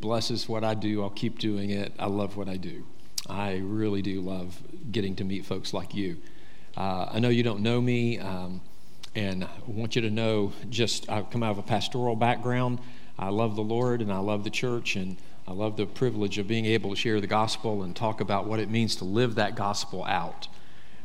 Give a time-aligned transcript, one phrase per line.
[0.00, 1.02] blesses what I do.
[1.02, 1.92] I'll keep doing it.
[1.98, 2.84] I love what I do.
[3.28, 4.60] I really do love
[4.92, 6.18] getting to meet folks like you.
[6.76, 8.60] Uh, I know you don't know me, um,
[9.14, 12.80] and I want you to know just I come out of a pastoral background.
[13.18, 16.48] I love the Lord and I love the church, and I love the privilege of
[16.48, 19.54] being able to share the gospel and talk about what it means to live that
[19.54, 20.48] gospel out.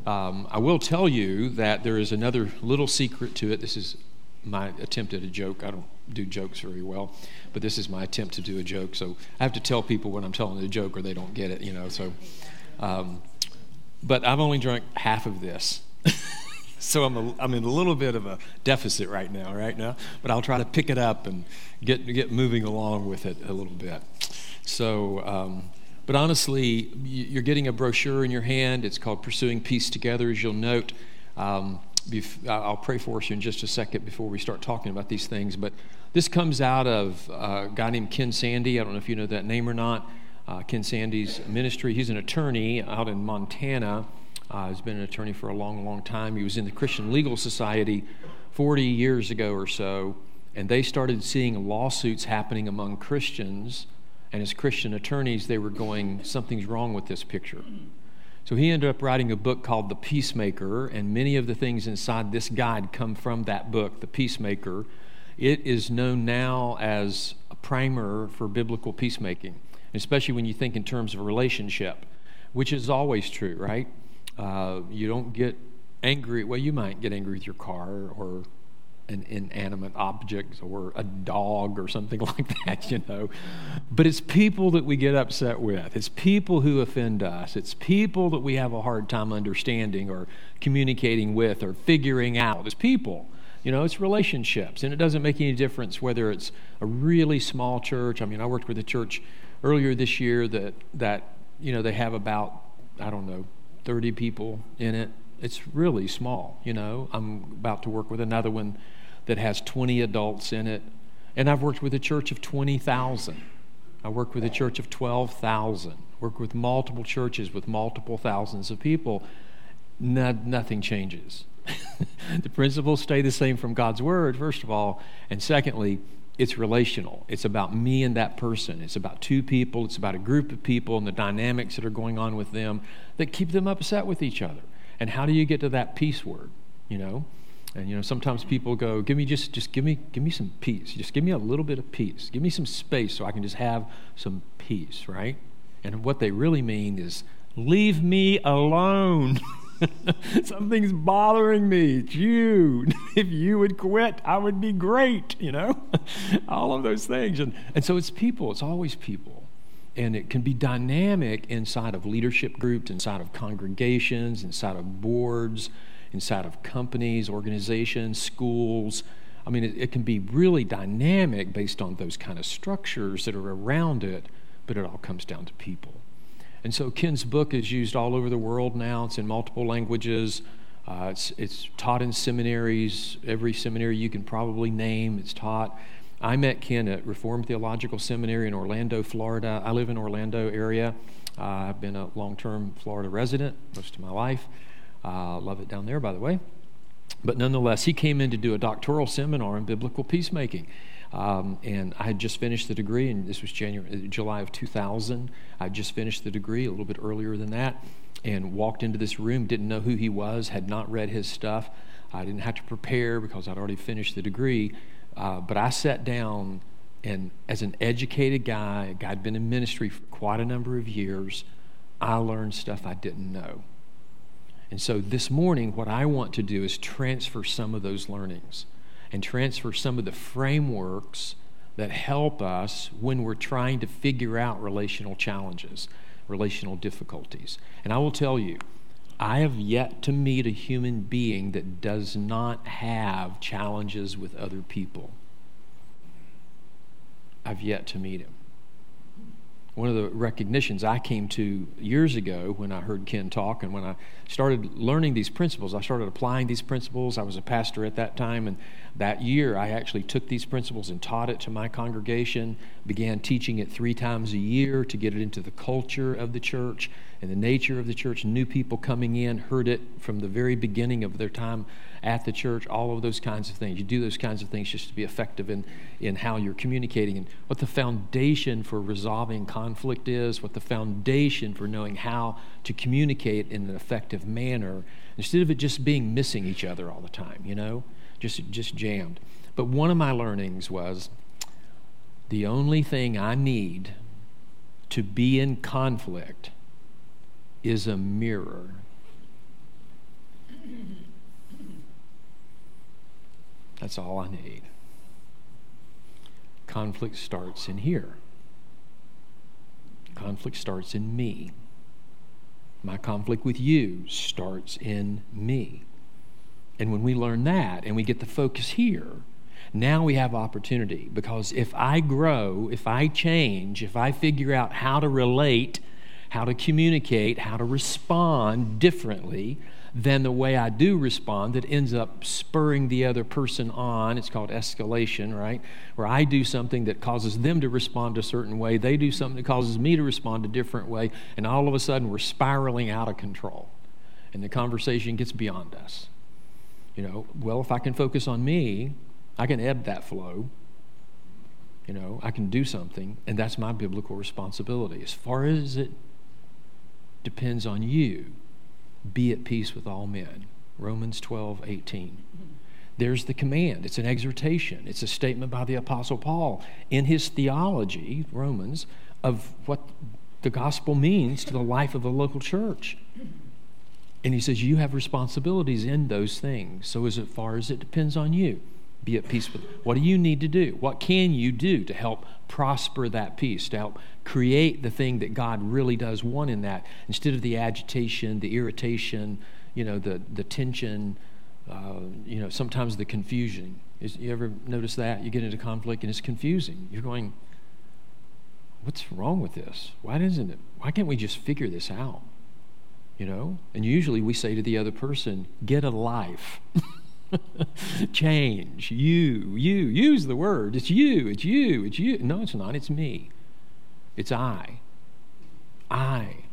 [0.06, 3.60] Um, I will tell you that there is another little secret to it.
[3.60, 3.96] This is
[4.44, 5.62] my attempt at a joke.
[5.64, 7.12] I don't do jokes very well,
[7.52, 8.94] but this is my attempt to do a joke.
[8.94, 11.50] So I have to tell people when I'm telling a joke or they don't get
[11.50, 11.88] it, you know.
[11.88, 12.12] So,
[12.80, 13.22] um,
[14.02, 15.82] but I've only drunk half of this.
[16.78, 19.96] so I'm, a, I'm in a little bit of a deficit right now, right now.
[20.22, 21.44] But I'll try to pick it up and
[21.84, 24.02] get get moving along with it a little bit.
[24.62, 25.70] So, um,
[26.06, 28.84] but honestly, you're getting a brochure in your hand.
[28.84, 30.92] It's called Pursuing Peace Together, as you'll note.
[31.36, 31.80] Um,
[32.48, 35.56] I'll pray for you in just a second before we start talking about these things.
[35.56, 35.72] But
[36.12, 38.68] this comes out of a guy named Ken Sande.
[38.68, 40.08] I don't know if you know that name or not.
[40.48, 41.94] Uh, Ken Sande's ministry.
[41.94, 44.06] He's an attorney out in Montana.
[44.50, 46.36] Uh, he's been an attorney for a long, long time.
[46.36, 48.04] He was in the Christian Legal Society
[48.52, 50.16] 40 years ago or so,
[50.56, 53.86] and they started seeing lawsuits happening among Christians.
[54.32, 57.62] And as Christian attorneys, they were going, something's wrong with this picture.
[58.50, 61.86] So he ended up writing a book called The Peacemaker, and many of the things
[61.86, 64.86] inside this guide come from that book, The Peacemaker.
[65.38, 69.60] It is known now as a primer for biblical peacemaking,
[69.94, 72.04] especially when you think in terms of relationship,
[72.52, 73.86] which is always true, right?
[74.36, 75.56] Uh, you don't get
[76.02, 76.42] angry.
[76.42, 78.42] Well, you might get angry with your car or
[79.10, 83.28] an inanimate object or a dog or something like that, you know.
[83.90, 85.96] But it's people that we get upset with.
[85.96, 87.56] It's people who offend us.
[87.56, 90.28] It's people that we have a hard time understanding or
[90.60, 92.66] communicating with or figuring out.
[92.66, 93.28] It's people.
[93.62, 94.82] You know, it's relationships.
[94.82, 98.22] And it doesn't make any difference whether it's a really small church.
[98.22, 99.20] I mean, I worked with a church
[99.62, 102.62] earlier this year that, that you know, they have about,
[102.98, 103.44] I don't know,
[103.84, 105.10] 30 people in it.
[105.42, 107.08] It's really small, you know.
[107.12, 108.78] I'm about to work with another one
[109.26, 110.82] that has 20 adults in it.
[111.36, 113.42] And I've worked with a church of 20,000.
[114.02, 115.94] I work with a church of 12,000.
[116.20, 119.22] Work with multiple churches with multiple thousands of people.
[119.98, 121.44] No, nothing changes.
[122.42, 125.02] the principles stay the same from God's word, first of all.
[125.28, 126.00] And secondly,
[126.38, 127.26] it's relational.
[127.28, 128.80] It's about me and that person.
[128.80, 129.84] It's about two people.
[129.84, 132.80] It's about a group of people and the dynamics that are going on with them
[133.18, 134.62] that keep them upset with each other.
[134.98, 136.50] And how do you get to that peace word?
[136.88, 137.24] You know?
[137.74, 140.52] And you know, sometimes people go, "Give me just, just give me, give me some
[140.60, 140.92] peace.
[140.94, 142.28] Just give me a little bit of peace.
[142.32, 145.36] Give me some space so I can just have some peace." Right?
[145.84, 147.22] And what they really mean is,
[147.56, 149.40] "Leave me alone.
[150.44, 151.98] Something's bothering me.
[151.98, 152.86] It's you.
[153.16, 155.82] if you would quit, I would be great." You know,
[156.48, 157.38] all of those things.
[157.38, 158.50] And and so it's people.
[158.50, 159.44] It's always people.
[159.96, 165.70] And it can be dynamic inside of leadership groups, inside of congregations, inside of boards
[166.12, 169.02] inside of companies, organizations, schools.
[169.46, 173.34] I mean, it, it, can be really dynamic based on those kind of structures that
[173.34, 174.26] are around it,
[174.66, 176.00] but it all comes down to people.
[176.62, 179.06] And so Ken's book is used all over the world now.
[179.06, 180.42] It's in multiple languages.
[180.86, 185.78] Uh, it's, it's taught in seminaries, every seminary you can probably name, it's taught.
[186.20, 189.62] I met Ken at Reformed Theological Seminary in Orlando, Florida.
[189.64, 190.94] I live in Orlando area.
[191.38, 194.46] Uh, I've been a long-term Florida resident most of my life.
[195.04, 196.38] Uh, love it down there, by the way.
[197.24, 200.66] But nonetheless, he came in to do a doctoral seminar in biblical peacemaking.
[201.12, 204.52] Um, and I had just finished the degree, and this was January, uh, July of
[204.52, 205.30] 2000.
[205.58, 207.84] I just finished the degree a little bit earlier than that,
[208.24, 211.68] and walked into this room, didn't know who he was, had not read his stuff.
[212.12, 214.72] I didn't have to prepare because I'd already finished the degree.
[215.16, 216.60] Uh, but I sat down,
[217.02, 220.78] and as an educated guy, a guy had been in ministry for quite a number
[220.78, 221.44] of years,
[222.00, 223.64] I learned stuff I didn't know.
[224.70, 228.66] And so this morning, what I want to do is transfer some of those learnings
[229.10, 231.34] and transfer some of the frameworks
[231.76, 235.88] that help us when we're trying to figure out relational challenges,
[236.28, 237.58] relational difficulties.
[237.84, 238.58] And I will tell you,
[239.18, 244.62] I have yet to meet a human being that does not have challenges with other
[244.62, 245.10] people.
[247.44, 248.34] I've yet to meet him
[249.80, 253.72] one of the recognitions I came to years ago when I heard Ken talk and
[253.72, 253.96] when I
[254.28, 257.16] started learning these principles, I started applying these principles.
[257.16, 258.58] I was a pastor at that time, and
[258.96, 263.58] that year I actually took these principles and taught it to my congregation, began teaching
[263.58, 266.90] it three times a year to get it into the culture of the church,
[267.22, 268.24] and the nature of the church.
[268.24, 271.66] New people coming in heard it from the very beginning of their time
[272.02, 273.78] at the church, all of those kinds of things.
[273.78, 275.64] You do those kinds of things just to be effective in,
[276.00, 281.52] in how you're communicating and what the foundation for resolving conflict is, what the foundation
[281.52, 284.82] for knowing how to communicate in an effective manner,
[285.18, 287.84] instead of it just being missing each other all the time, you know,
[288.20, 289.18] just, just jammed.
[289.56, 291.08] But one of my learnings was
[292.28, 293.94] the only thing I need
[294.90, 296.50] to be in conflict
[297.62, 298.74] is a mirror.
[303.80, 304.62] That's all I need.
[306.66, 308.14] Conflict starts in here.
[310.14, 311.50] Conflict starts in me.
[312.82, 315.84] My conflict with you starts in me.
[316.80, 319.12] And when we learn that and we get the focus here,
[319.72, 324.72] now we have opportunity because if I grow, if I change, if I figure out
[324.72, 325.78] how to relate,
[326.30, 329.58] how to communicate, how to respond differently,
[329.94, 334.18] than the way I do respond that ends up spurring the other person on.
[334.18, 335.60] It's called escalation, right?
[335.96, 339.36] Where I do something that causes them to respond a certain way, they do something
[339.36, 342.90] that causes me to respond a different way, and all of a sudden we're spiraling
[342.90, 343.68] out of control.
[344.32, 346.06] And the conversation gets beyond us.
[346.94, 348.94] You know, well, if I can focus on me,
[349.38, 350.50] I can ebb that flow.
[351.86, 355.02] You know, I can do something, and that's my biblical responsibility.
[355.02, 355.90] As far as it
[357.24, 358.26] depends on you,
[359.12, 360.46] be at peace with all men.
[360.78, 362.18] Romans 12, 18.
[362.98, 363.86] There's the command.
[363.86, 364.84] It's an exhortation.
[364.86, 368.86] It's a statement by the Apostle Paul in his theology, Romans,
[369.22, 369.80] of what
[370.42, 372.98] the gospel means to the life of the local church.
[374.22, 376.86] And he says, You have responsibilities in those things.
[376.88, 378.60] So, as far as it depends on you,
[379.04, 379.62] be at peace with.
[379.82, 380.76] What do you need to do?
[380.80, 385.34] What can you do to help prosper that peace, to help create the thing that
[385.34, 389.38] God really does want in that, instead of the agitation, the irritation,
[389.74, 391.16] you know, the, the tension,
[391.70, 393.80] uh, you know, sometimes the confusion.
[394.00, 395.22] Is, you ever notice that?
[395.22, 396.88] You get into conflict and it's confusing.
[396.90, 397.32] You're going,
[398.82, 399.92] what's wrong with this?
[400.02, 400.58] Why doesn't it?
[400.78, 402.22] Why can't we just figure this out?
[403.20, 403.58] You know?
[403.74, 406.58] And usually we say to the other person, get a life.
[408.14, 408.90] Change.
[408.90, 409.74] You, you.
[409.74, 410.74] Use the word.
[410.74, 411.28] It's you.
[411.28, 411.84] It's you.
[411.84, 412.16] It's you.
[412.20, 412.74] No, it's not.
[412.74, 413.28] It's me.
[414.16, 414.80] It's I.
[415.90, 416.44] I.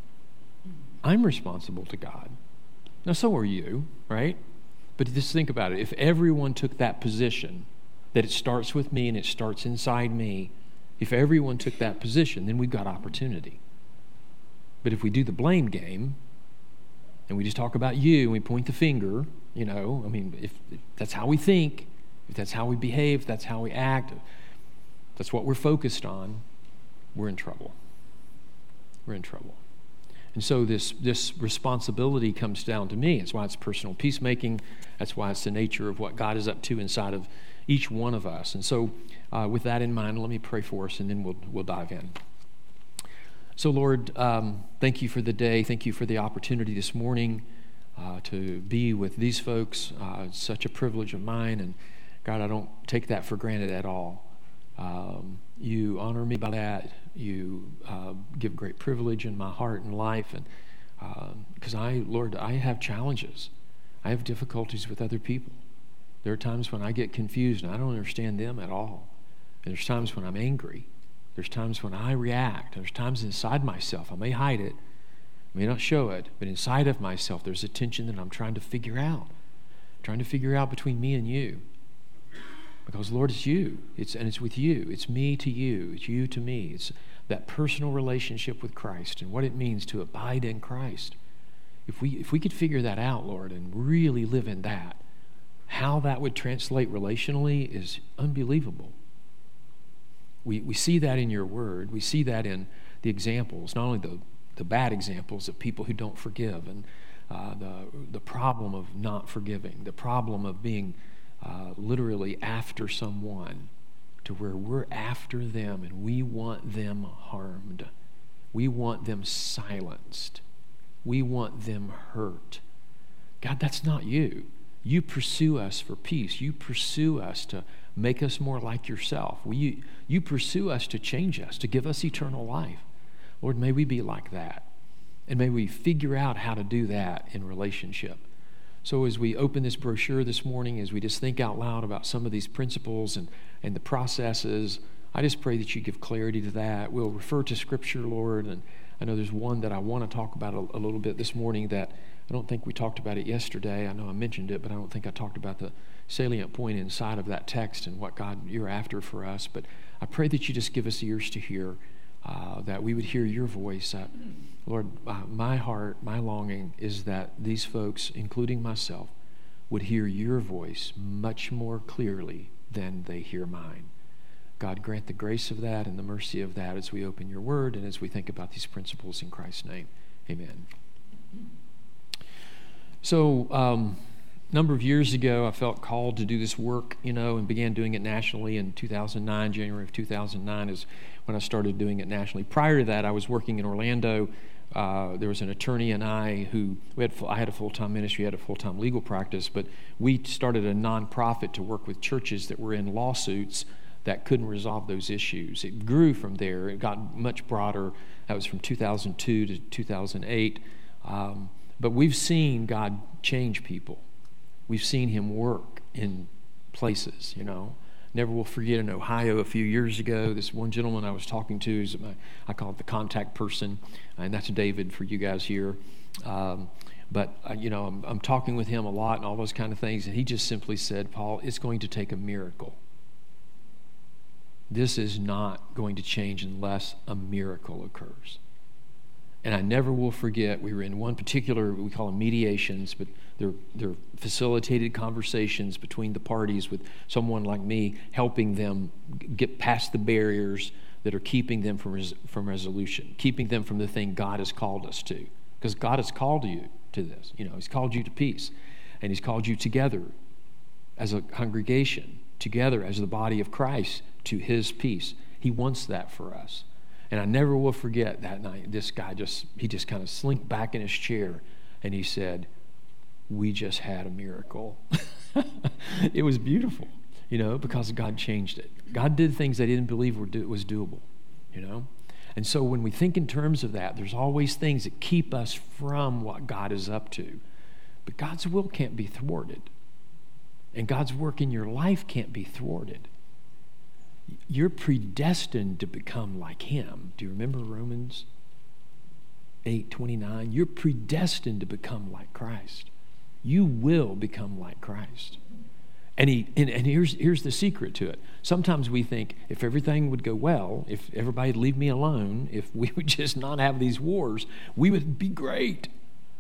[1.06, 2.32] I'm responsible to God.
[3.06, 4.36] Now, so are you, right?
[4.98, 5.80] But just think about it.
[5.80, 7.66] If everyone took that position,
[8.12, 10.52] that it starts with me and it starts inside me,
[11.00, 13.62] if everyone took that position, then we've got opportunity.
[14.84, 16.16] But if we do the blame game
[17.30, 20.38] and we just talk about you and we point the finger, you know, I mean,
[20.42, 21.88] if, if that's how we think,
[22.30, 24.14] if that's how we behave, that's how we act,
[25.18, 26.42] that's what we're focused on,
[27.16, 27.74] we're in trouble.
[29.06, 29.56] We're in trouble.
[30.34, 33.18] And so this, this responsibility comes down to me.
[33.18, 34.62] That's why it's personal peacemaking.
[35.00, 37.28] That's why it's the nature of what God is up to inside of
[37.68, 38.54] each one of us.
[38.54, 38.92] And so,
[39.32, 41.92] uh, with that in mind, let me pray for us and then we'll, we'll dive
[41.92, 42.12] in.
[43.58, 45.64] So, Lord, um, thank you for the day.
[45.64, 47.42] Thank you for the opportunity this morning
[47.98, 49.94] uh, to be with these folks.
[50.00, 51.74] Uh, it's such a privilege of mine, and
[52.24, 54.32] God, I don't take that for granted at all.
[54.78, 56.92] Um, you honor me by that.
[57.16, 60.46] You uh, give great privilege in my heart and life, and
[61.56, 63.50] because uh, I, Lord, I have challenges.
[64.06, 65.54] I have difficulties with other people.
[66.24, 69.08] There are times when I get confused and I don't understand them at all.
[69.66, 70.86] And there's times when I'm angry.
[71.38, 72.74] There's times when I react.
[72.74, 74.12] There's times inside myself.
[74.12, 77.68] I may hide it, I may not show it, but inside of myself, there's a
[77.68, 79.28] tension that I'm trying to figure out,
[80.02, 81.62] trying to figure out between me and you.
[82.88, 84.88] Because, Lord, it's you, it's, and it's with you.
[84.90, 86.72] It's me to you, it's you to me.
[86.74, 86.92] It's
[87.28, 91.18] that personal relationship with Christ and what it means to abide in Christ.
[91.88, 94.96] If we, if we could figure that out, Lord, and really live in that,
[95.68, 98.92] how that would translate relationally is unbelievable.
[100.48, 101.92] We, we see that in your word.
[101.92, 102.68] We see that in
[103.04, 104.20] the examples, not only the
[104.58, 106.84] the bad examples of people who don't forgive and
[107.30, 110.94] uh, the, the problem of not forgiving, the problem of being
[111.46, 113.70] uh, literally after someone
[114.24, 117.86] to where we're after them and we want them harmed.
[118.52, 120.42] We want them silenced.
[121.06, 122.60] We want them hurt.
[123.42, 124.46] God, that's not you.
[124.84, 126.42] You pursue us for peace.
[126.42, 127.64] You pursue us to
[127.98, 129.40] make us more like yourself.
[129.46, 132.80] You, you pursue us to change us, to give us eternal life.
[133.42, 134.64] Lord, may we be like that.
[135.28, 138.18] And may we figure out how to do that in relationship.
[138.84, 142.06] So, as we open this brochure this morning, as we just think out loud about
[142.06, 143.28] some of these principles and,
[143.62, 144.80] and the processes,
[145.14, 146.94] I just pray that you give clarity to that.
[146.94, 148.62] We'll refer to Scripture, Lord, and
[149.02, 151.36] I know there's one that I want to talk about a, a, little bit this
[151.36, 151.92] morning that
[152.30, 153.88] I don't think we talked about it yesterday.
[153.88, 155.72] I know I mentioned it, but I don't think I talked about the
[156.08, 159.48] salient point inside of that text and what God you're after for us.
[159.48, 159.66] But
[160.02, 161.76] I pray that you just give us ears to hear,
[162.26, 163.94] uh, that we would hear your voice.
[163.94, 164.08] Uh,
[164.66, 169.10] Lord, uh, my heart, my longing is that these folks, including myself,
[169.70, 173.90] would hear your voice much more clearly than they hear mine.
[174.60, 177.42] God, grant the grace of that and the mercy of that as we open your
[177.42, 179.88] word and as we think about these principles in Christ's name.
[180.30, 180.66] Amen.
[183.02, 183.98] So, um,
[184.50, 187.48] a number of years ago, I felt called to do this work, you know, and
[187.48, 189.52] began doing it nationally in 2009.
[189.52, 190.86] January of 2009 is
[191.26, 192.44] when I started doing it nationally.
[192.44, 194.30] Prior to that, I was working in Orlando.
[194.74, 197.14] Uh, there was an attorney and I who we had.
[197.28, 199.66] I had a full time ministry, had a full time legal practice, but
[200.00, 203.66] we started a nonprofit to work with churches that were in lawsuits
[204.06, 205.66] that couldn't resolve those issues.
[205.66, 206.70] It grew from there.
[206.70, 207.92] It got much broader.
[208.28, 210.60] That was from 2002 to 2008.
[211.04, 214.00] Um, but we've seen God change people.
[214.68, 216.28] We've seen Him work in
[216.74, 217.76] places, you know.
[218.14, 221.60] Never will forget in Ohio a few years ago, this one gentleman I was talking
[221.60, 222.16] to, is my,
[222.48, 223.80] I call it the contact person,
[224.18, 225.78] and that's David for you guys here.
[226.26, 226.70] Um,
[227.12, 229.72] but, uh, you know, I'm, I'm talking with him a lot and all those kind
[229.72, 232.76] of things, and he just simply said, Paul, it's going to take a miracle
[234.70, 238.40] this is not going to change unless a miracle occurs.
[239.48, 243.08] And I never will forget, we were in one particular, we call them mediations, but
[243.38, 248.92] they're, they're facilitated conversations between the parties with someone like me helping them
[249.38, 253.78] get past the barriers that are keeping them from, res, from resolution, keeping them from
[253.78, 255.26] the thing God has called us to.
[255.58, 257.32] Because God has called you to this.
[257.38, 258.52] You know, He's called you to peace,
[259.02, 260.04] and He's called you together
[260.98, 265.14] as a congregation, together as the body of Christ to his peace.
[265.40, 266.66] He wants that for us.
[267.10, 268.72] And I never will forget that night.
[268.72, 271.42] This guy just, he just kind of slinked back in his chair
[271.84, 272.48] and he said,
[273.30, 274.78] We just had a miracle.
[276.14, 276.88] it was beautiful,
[277.30, 278.72] you know, because God changed it.
[278.92, 281.00] God did things they didn't believe were do, was doable,
[281.54, 281.88] you know.
[282.36, 285.54] And so when we think in terms of that, there's always things that keep us
[285.54, 287.40] from what God is up to.
[288.06, 289.70] But God's will can't be thwarted.
[290.76, 293.08] And God's work in your life can't be thwarted
[294.48, 297.14] you're predestined to become like him.
[297.18, 298.26] Do you remember Romans
[299.66, 300.52] 8 29?
[300.52, 302.90] You're predestined to become like Christ.
[303.44, 305.38] You will become like Christ.
[306.18, 308.20] And, he, and, and here's, here's the secret to it.
[308.42, 312.70] Sometimes we think if everything would go well, if everybody would leave me alone, if
[312.76, 315.90] we would just not have these wars, we would be great.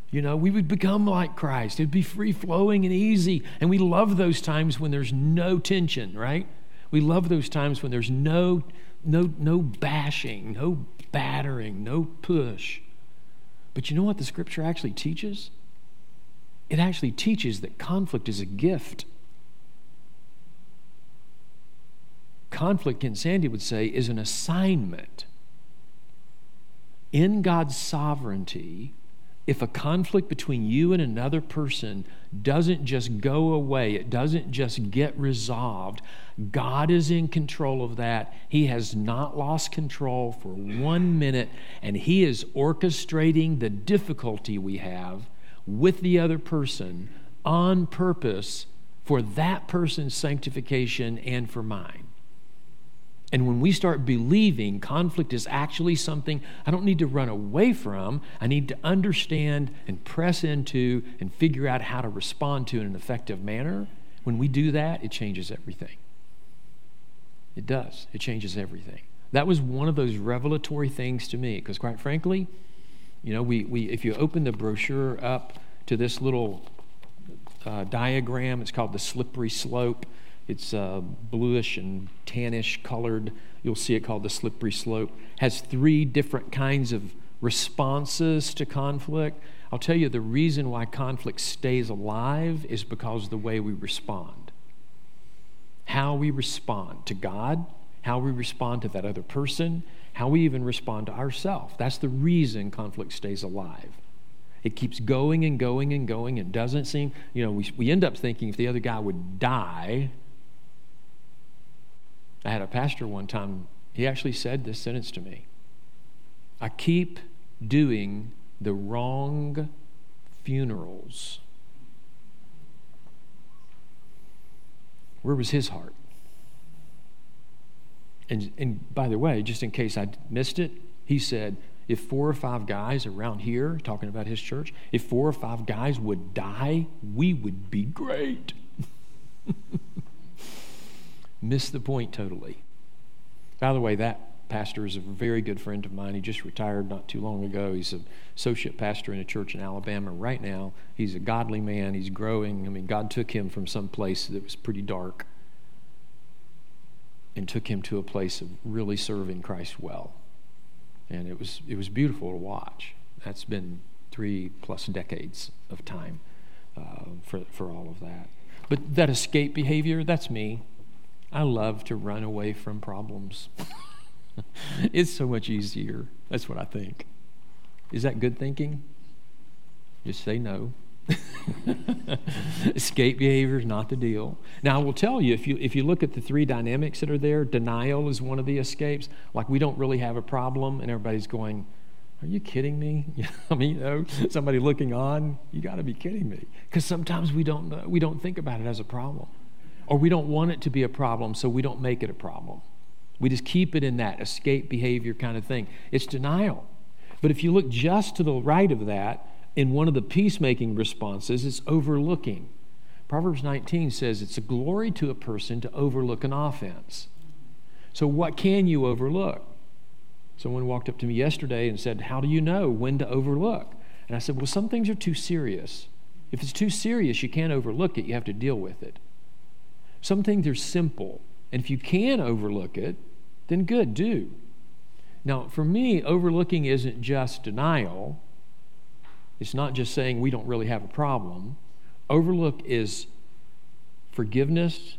[0.09, 1.79] You know, we would become like Christ.
[1.79, 3.43] It'd be free flowing and easy.
[3.59, 6.47] And we love those times when there's no tension, right?
[6.91, 8.63] We love those times when there's no,
[9.03, 12.81] no, no bashing, no battering, no push.
[13.73, 15.51] But you know what the scripture actually teaches?
[16.69, 19.05] It actually teaches that conflict is a gift.
[22.49, 25.25] Conflict, Ken Sande would say, is an assignment.
[27.11, 28.93] In God's sovereignty,
[29.47, 32.05] if a conflict between you and another person
[32.41, 36.01] doesn't just go away, it doesn't just get resolved,
[36.51, 38.33] God is in control of that.
[38.49, 41.47] He has not lost control for one minute,
[41.81, 45.29] and He is orchestrating the difficulty we have
[45.65, 47.09] with the other person
[47.45, 48.65] on purpose
[49.05, 52.07] for that person's sanctification and for mine.
[53.31, 57.73] And when we start believing conflict is actually something I don't need to run away
[57.73, 62.79] from, I need to understand and press into and figure out how to respond to
[62.79, 63.87] in an effective manner,
[64.23, 65.97] when we do that, it changes everything.
[67.55, 69.01] It does, it changes everything.
[69.33, 72.47] That was one of those revelatory things to me, because quite frankly,
[73.23, 75.53] you know, we, we, if you open the brochure up
[75.87, 76.65] to this little
[77.65, 80.05] uh, diagram, it's called the slippery slope
[80.47, 83.31] it's uh, bluish and tannish colored.
[83.63, 85.11] You'll see it called the slippery slope.
[85.39, 89.41] Has three different kinds of responses to conflict.
[89.71, 93.73] I'll tell you the reason why conflict stays alive is because of the way we
[93.73, 94.51] respond.
[95.85, 97.65] How we respond to God,
[98.03, 99.83] how we respond to that other person,
[100.13, 101.73] how we even respond to ourselves.
[101.77, 103.91] That's the reason conflict stays alive.
[104.63, 106.39] It keeps going and going and going.
[106.39, 109.39] and doesn't seem, you know, we, we end up thinking if the other guy would
[109.39, 110.09] die,
[112.45, 115.45] I had a pastor one time, he actually said this sentence to me
[116.59, 117.19] I keep
[117.65, 119.69] doing the wrong
[120.43, 121.39] funerals.
[125.21, 125.93] Where was his heart?
[128.29, 130.71] And, and by the way, just in case I missed it,
[131.05, 131.57] he said,
[131.87, 135.65] if four or five guys around here, talking about his church, if four or five
[135.65, 138.53] guys would die, we would be great.
[141.41, 142.63] Missed the point totally.
[143.59, 146.15] By the way, that pastor is a very good friend of mine.
[146.15, 147.73] He just retired not too long ago.
[147.73, 150.73] He's an associate pastor in a church in Alabama right now.
[150.95, 151.93] He's a godly man.
[151.93, 152.65] He's growing.
[152.65, 155.25] I mean, God took him from some place that was pretty dark
[157.35, 160.13] and took him to a place of really serving Christ well.
[161.09, 162.95] And it was, it was beautiful to watch.
[163.23, 163.81] That's been
[164.11, 166.19] three plus decades of time
[166.75, 168.29] uh, for, for all of that.
[168.69, 170.63] But that escape behavior, that's me.
[171.31, 173.49] I love to run away from problems.
[174.93, 176.07] it's so much easier.
[176.29, 177.05] That's what I think.
[177.91, 178.83] Is that good thinking?
[180.05, 180.73] Just say no.
[182.75, 184.37] Escape behavior is not the deal.
[184.61, 187.09] Now, I will tell you if, you if you look at the three dynamics that
[187.09, 189.09] are there, denial is one of the escapes.
[189.33, 191.65] Like we don't really have a problem, and everybody's going,
[192.21, 193.05] Are you kidding me?
[193.51, 196.45] I mean, you know, somebody looking on, you got to be kidding me.
[196.69, 199.27] Because sometimes we don't, we don't think about it as a problem,
[199.87, 202.13] or we don't want it to be a problem, so we don't make it a
[202.13, 202.61] problem.
[203.19, 205.67] We just keep it in that escape behavior kind of thing.
[205.91, 206.67] It's denial.
[207.21, 209.25] But if you look just to the right of that,
[209.55, 212.49] in one of the peacemaking responses, it's overlooking.
[213.07, 217.07] Proverbs 19 says it's a glory to a person to overlook an offense.
[217.93, 219.43] So, what can you overlook?
[220.37, 223.73] Someone walked up to me yesterday and said, How do you know when to overlook?
[224.07, 225.87] And I said, Well, some things are too serious.
[226.31, 228.99] If it's too serious, you can't overlook it, you have to deal with it.
[230.01, 231.21] Some things are simple,
[231.51, 232.95] and if you can overlook it,
[233.47, 234.33] then good, do.
[235.25, 238.21] Now, for me, overlooking isn't just denial,
[239.39, 241.57] it's not just saying we don't really have a problem.
[242.09, 243.07] Overlook is
[244.11, 244.97] forgiveness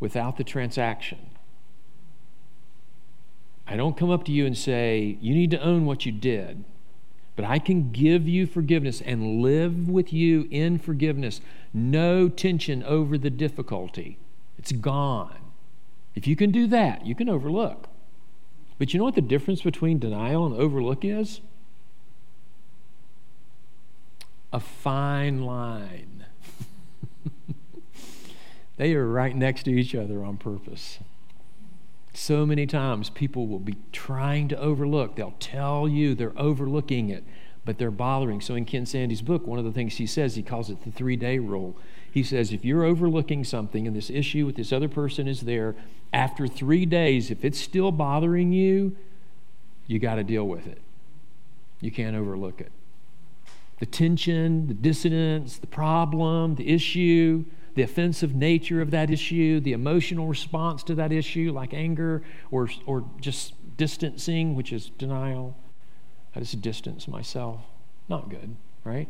[0.00, 1.30] without the transaction.
[3.66, 6.64] I don't come up to you and say, you need to own what you did,
[7.40, 11.40] but I can give you forgiveness and live with you in forgiveness.
[11.72, 14.18] No tension over the difficulty,
[14.58, 15.38] it's gone.
[16.14, 17.88] If you can do that, you can overlook.
[18.78, 21.40] But you know what the difference between denial and overlook is?
[24.52, 26.26] a fine line.
[28.76, 30.98] they are right next to each other on purpose.
[32.12, 35.16] So many times people will be trying to overlook.
[35.16, 37.24] They'll tell you they're overlooking it,
[37.64, 38.40] but they're bothering.
[38.40, 40.90] So in Ken Sande's book, one of the things he says, he calls it the
[40.90, 41.76] three day rule.
[42.10, 45.76] He says, if you're overlooking something and this issue with this other person is there,
[46.12, 48.96] after three days, if it's still bothering you,
[49.86, 50.78] you got to deal with it.
[51.80, 52.72] You can't overlook it
[53.80, 57.44] the tension, the dissonance, the problem, the issue,
[57.74, 62.68] the offensive nature of that issue, the emotional response to that issue, like anger or,
[62.86, 65.56] or just distancing, which is denial.
[66.34, 67.60] I just distance myself.
[68.08, 69.08] Not good, right?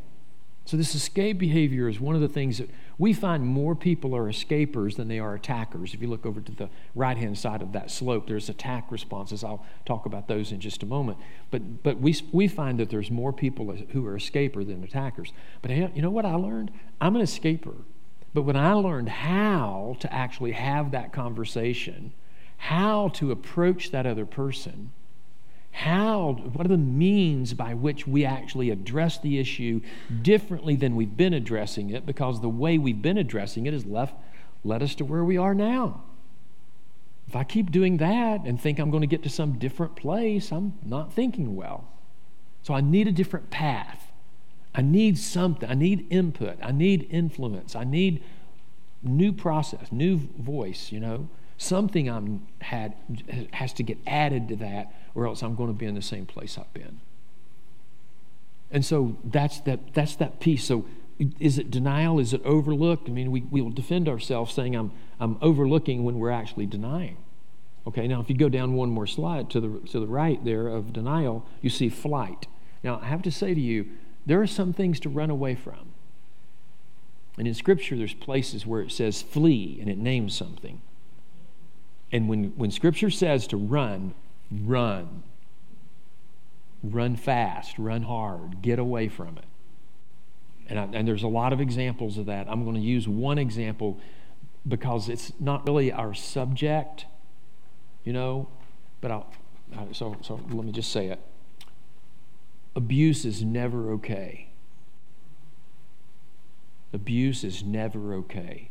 [0.66, 4.30] So, this escape behavior is one of the things that we find more people are
[4.30, 5.94] escapers than they are attackers.
[5.94, 9.42] If you look over to the right hand side of that slope, there's attack responses.
[9.42, 11.18] I'll talk about those in just a moment.
[11.50, 15.32] But, but we, we find that there's more people who are escaper than attackers.
[15.62, 16.70] But you know what I learned?
[17.00, 17.74] I'm an escaper.
[18.32, 22.12] But when I learned how to actually have that conversation,
[22.56, 24.92] how to approach that other person,
[25.72, 29.80] how, what are the means by which we actually address the issue
[30.22, 34.14] differently than we've been addressing it because the way we've been addressing it has left,
[34.64, 36.02] led us to where we are now.
[37.28, 40.50] If I keep doing that and think I'm going to get to some different place,
[40.50, 41.88] I'm not thinking well.
[42.62, 43.99] So I need a different path.
[44.74, 45.68] I need something.
[45.68, 46.58] I need input.
[46.62, 47.74] I need influence.
[47.74, 48.22] I need
[49.02, 51.28] new process, new voice, you know.
[51.58, 52.94] Something I'm had
[53.52, 56.24] has to get added to that or else I'm going to be in the same
[56.24, 57.00] place I've been.
[58.70, 60.64] And so that's that, that's that piece.
[60.64, 60.86] So
[61.38, 62.18] is it denial?
[62.18, 63.08] Is it overlooked?
[63.08, 67.18] I mean, we, we will defend ourselves saying I'm, I'm overlooking when we're actually denying.
[67.86, 70.68] Okay, now if you go down one more slide to the, to the right there
[70.68, 72.46] of denial, you see flight.
[72.82, 73.86] Now, I have to say to you,
[74.30, 75.90] there are some things to run away from.
[77.36, 80.80] And in Scripture, there's places where it says flee and it names something.
[82.12, 84.14] And when, when Scripture says to run,
[84.48, 85.24] run.
[86.84, 89.46] Run fast, run hard, get away from it.
[90.68, 92.46] And, I, and there's a lot of examples of that.
[92.48, 93.98] I'm going to use one example
[94.68, 97.04] because it's not really our subject,
[98.04, 98.48] you know,
[99.00, 99.26] but I'll,
[99.90, 101.18] so, so let me just say it.
[102.76, 104.48] Abuse is never okay.
[106.92, 108.70] Abuse is never okay.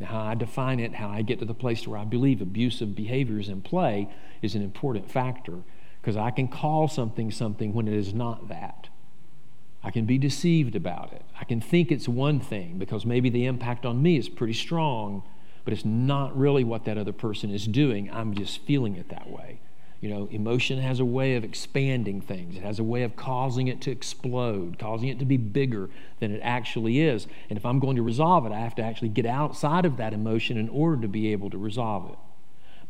[0.00, 2.94] Now, how I define it, how I get to the place where I believe abusive
[2.94, 4.08] behavior is in play,
[4.42, 5.62] is an important factor.
[6.04, 8.88] because I can call something something when it is not that.
[9.82, 11.22] I can be deceived about it.
[11.40, 15.22] I can think it's one thing because maybe the impact on me is pretty strong,
[15.64, 18.10] but it's not really what that other person is doing.
[18.10, 19.60] I'm just feeling it that way.
[20.04, 22.56] You know, emotion has a way of expanding things.
[22.56, 25.88] It has a way of causing it to explode, causing it to be bigger
[26.20, 27.26] than it actually is.
[27.48, 30.12] And if I'm going to resolve it, I have to actually get outside of that
[30.12, 32.18] emotion in order to be able to resolve it.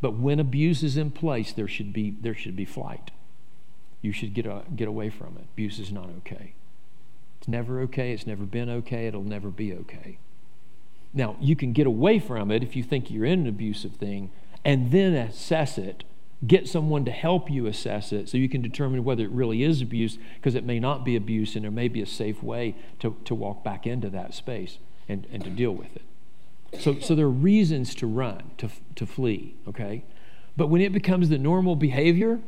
[0.01, 3.13] But when abuse is in place, there should be, there should be flight.
[4.03, 5.45] You should get, a, get away from it.
[5.53, 6.55] Abuse is not okay.
[7.39, 8.11] It's never okay.
[8.11, 9.07] It's never been okay.
[9.07, 10.19] It'll never be okay.
[11.13, 14.33] Now, you can get away from it if you think you're in an abusive thing
[14.65, 16.03] and then assess it
[16.47, 19.81] get someone to help you assess it so you can determine whether it really is
[19.81, 23.17] abuse because it may not be abuse and there may be a safe way to,
[23.25, 24.79] to walk back into that space
[25.09, 26.03] and, and to deal with it.
[26.81, 30.03] So, so there are reasons to run, to, to flee, okay?
[30.57, 32.41] But when it becomes the normal behavior,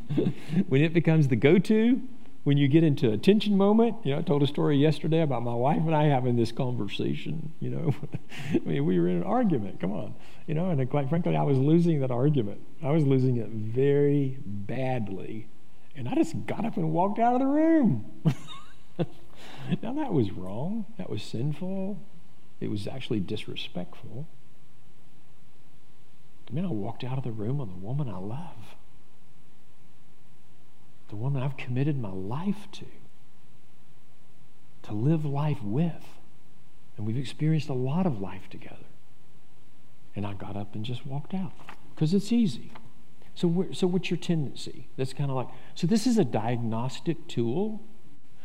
[0.68, 2.00] when it becomes the go to,
[2.48, 5.42] when you get into a tension moment, you know, I told a story yesterday about
[5.42, 7.94] my wife and I having this conversation, you know.
[8.54, 10.14] I mean, we were in an argument, come on,
[10.46, 12.62] you know, and quite frankly, I was losing that argument.
[12.82, 15.46] I was losing it very badly.
[15.94, 18.10] And I just got up and walked out of the room.
[19.82, 20.86] now, that was wrong.
[20.96, 21.98] That was sinful.
[22.60, 24.26] It was actually disrespectful.
[26.48, 28.77] I mean, I walked out of the room on the woman I love
[31.08, 32.84] the woman I've committed my life to,
[34.84, 36.04] to live life with.
[36.96, 38.76] And we've experienced a lot of life together.
[40.16, 41.52] And I got up and just walked out
[41.94, 42.72] because it's easy.
[43.34, 44.88] So, so what's your tendency?
[44.96, 47.80] That's kind of like, so this is a diagnostic tool.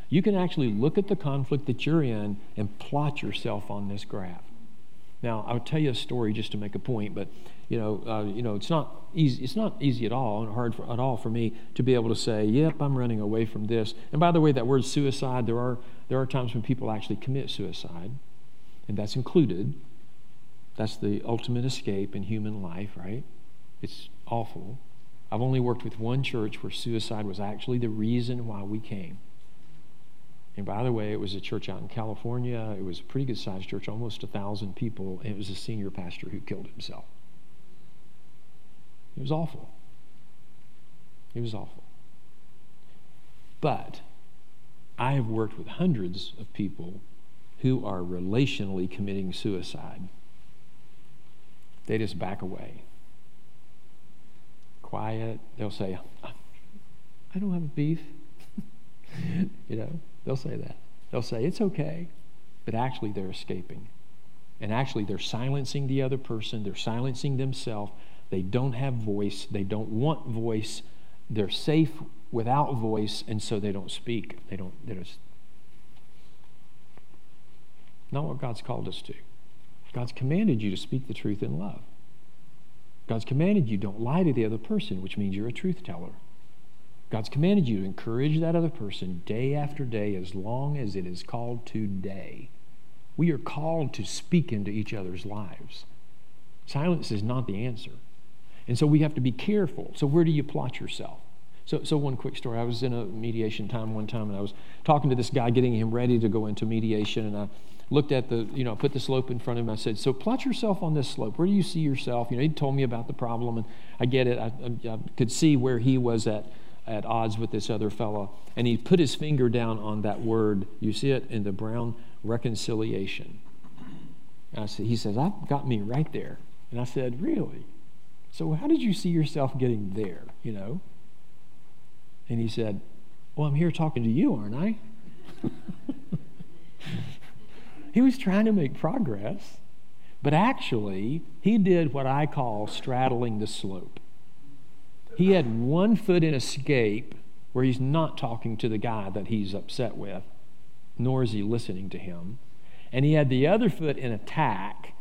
[0.07, 4.05] You can actually look at the conflict that you're in and plot yourself on this
[4.05, 4.43] graph.
[5.23, 7.27] Now, I'll tell you a story just to make a point, but
[7.73, 9.43] you know, uh, you know, it's not easy.
[9.43, 12.09] It's not easy at all, and hard for, at all for me to be able
[12.09, 15.47] to say, "Yep, I'm running away from this." And by the way, that word suicide,
[15.47, 18.11] there are there are times when people actually commit suicide,
[18.87, 19.73] and that's included.
[20.75, 23.23] That's the ultimate escape in human life, right?
[23.81, 24.77] It's awful.
[25.31, 29.17] I've only worked with one church where suicide was actually the reason why we came.
[30.55, 32.75] And by the way, it was a church out in California.
[32.77, 35.21] It was a pretty good sized church, almost a thousand people.
[35.23, 37.05] And it was a senior pastor who killed himself.
[39.17, 39.69] It was awful.
[41.35, 41.83] It was awful.
[43.61, 44.01] But
[44.97, 46.99] I have worked with hundreds of people
[47.59, 50.09] who are relationally committing suicide.
[51.85, 52.83] They just back away.
[54.81, 55.39] Quiet.
[55.57, 58.01] They'll say, I don't have a beef.
[59.69, 60.75] you know, they'll say that.
[61.11, 62.07] They'll say, it's okay.
[62.65, 63.87] But actually, they're escaping.
[64.61, 67.91] And actually, they're silencing the other person, they're silencing themselves,
[68.33, 69.45] they don't have voice.
[69.51, 70.81] They don't want voice.
[71.29, 71.91] They're safe
[72.31, 74.39] without voice, and so they don't speak.
[74.49, 74.73] They don't.
[74.87, 75.19] They just
[78.11, 79.13] not what God's called us to.
[79.93, 81.81] God's commanded you to speak the truth in love.
[83.07, 86.13] God's commanded you don't lie to the other person, which means you're a truth teller.
[87.11, 91.05] God's commanded you to encourage that other person day after day as long as it
[91.05, 92.49] is called today.
[93.15, 95.85] We are called to speak into each other's lives.
[96.65, 97.91] Silence is not the answer.
[98.67, 99.91] And so we have to be careful.
[99.95, 101.19] So, where do you plot yourself?
[101.65, 102.59] So, so one quick story.
[102.59, 104.53] I was in a mediation time one time, and I was
[104.83, 107.49] talking to this guy, getting him ready to go into mediation, and I
[107.89, 109.69] looked at the, you know, I put the slope in front of him.
[109.69, 111.37] I said, "So plot yourself on this slope.
[111.37, 113.65] Where do you see yourself?" You know, he told me about the problem, and
[113.99, 114.37] I get it.
[114.39, 116.51] I, I, I could see where he was at
[116.85, 120.67] at odds with this other fellow, and he put his finger down on that word.
[120.81, 121.95] You see it in the brown
[122.25, 123.39] reconciliation.
[124.53, 126.39] And I said, he says, "That got me right there."
[126.71, 127.65] And I said, "Really?"
[128.33, 130.81] So, how did you see yourself getting there, you know?
[132.27, 132.81] And he said,
[133.35, 134.79] Well, I'm here talking to you, aren't I?
[137.93, 139.57] he was trying to make progress,
[140.23, 143.99] but actually, he did what I call straddling the slope.
[145.15, 147.13] He had one foot in escape
[147.51, 150.23] where he's not talking to the guy that he's upset with,
[150.97, 152.39] nor is he listening to him.
[152.91, 154.92] And he had the other foot in attack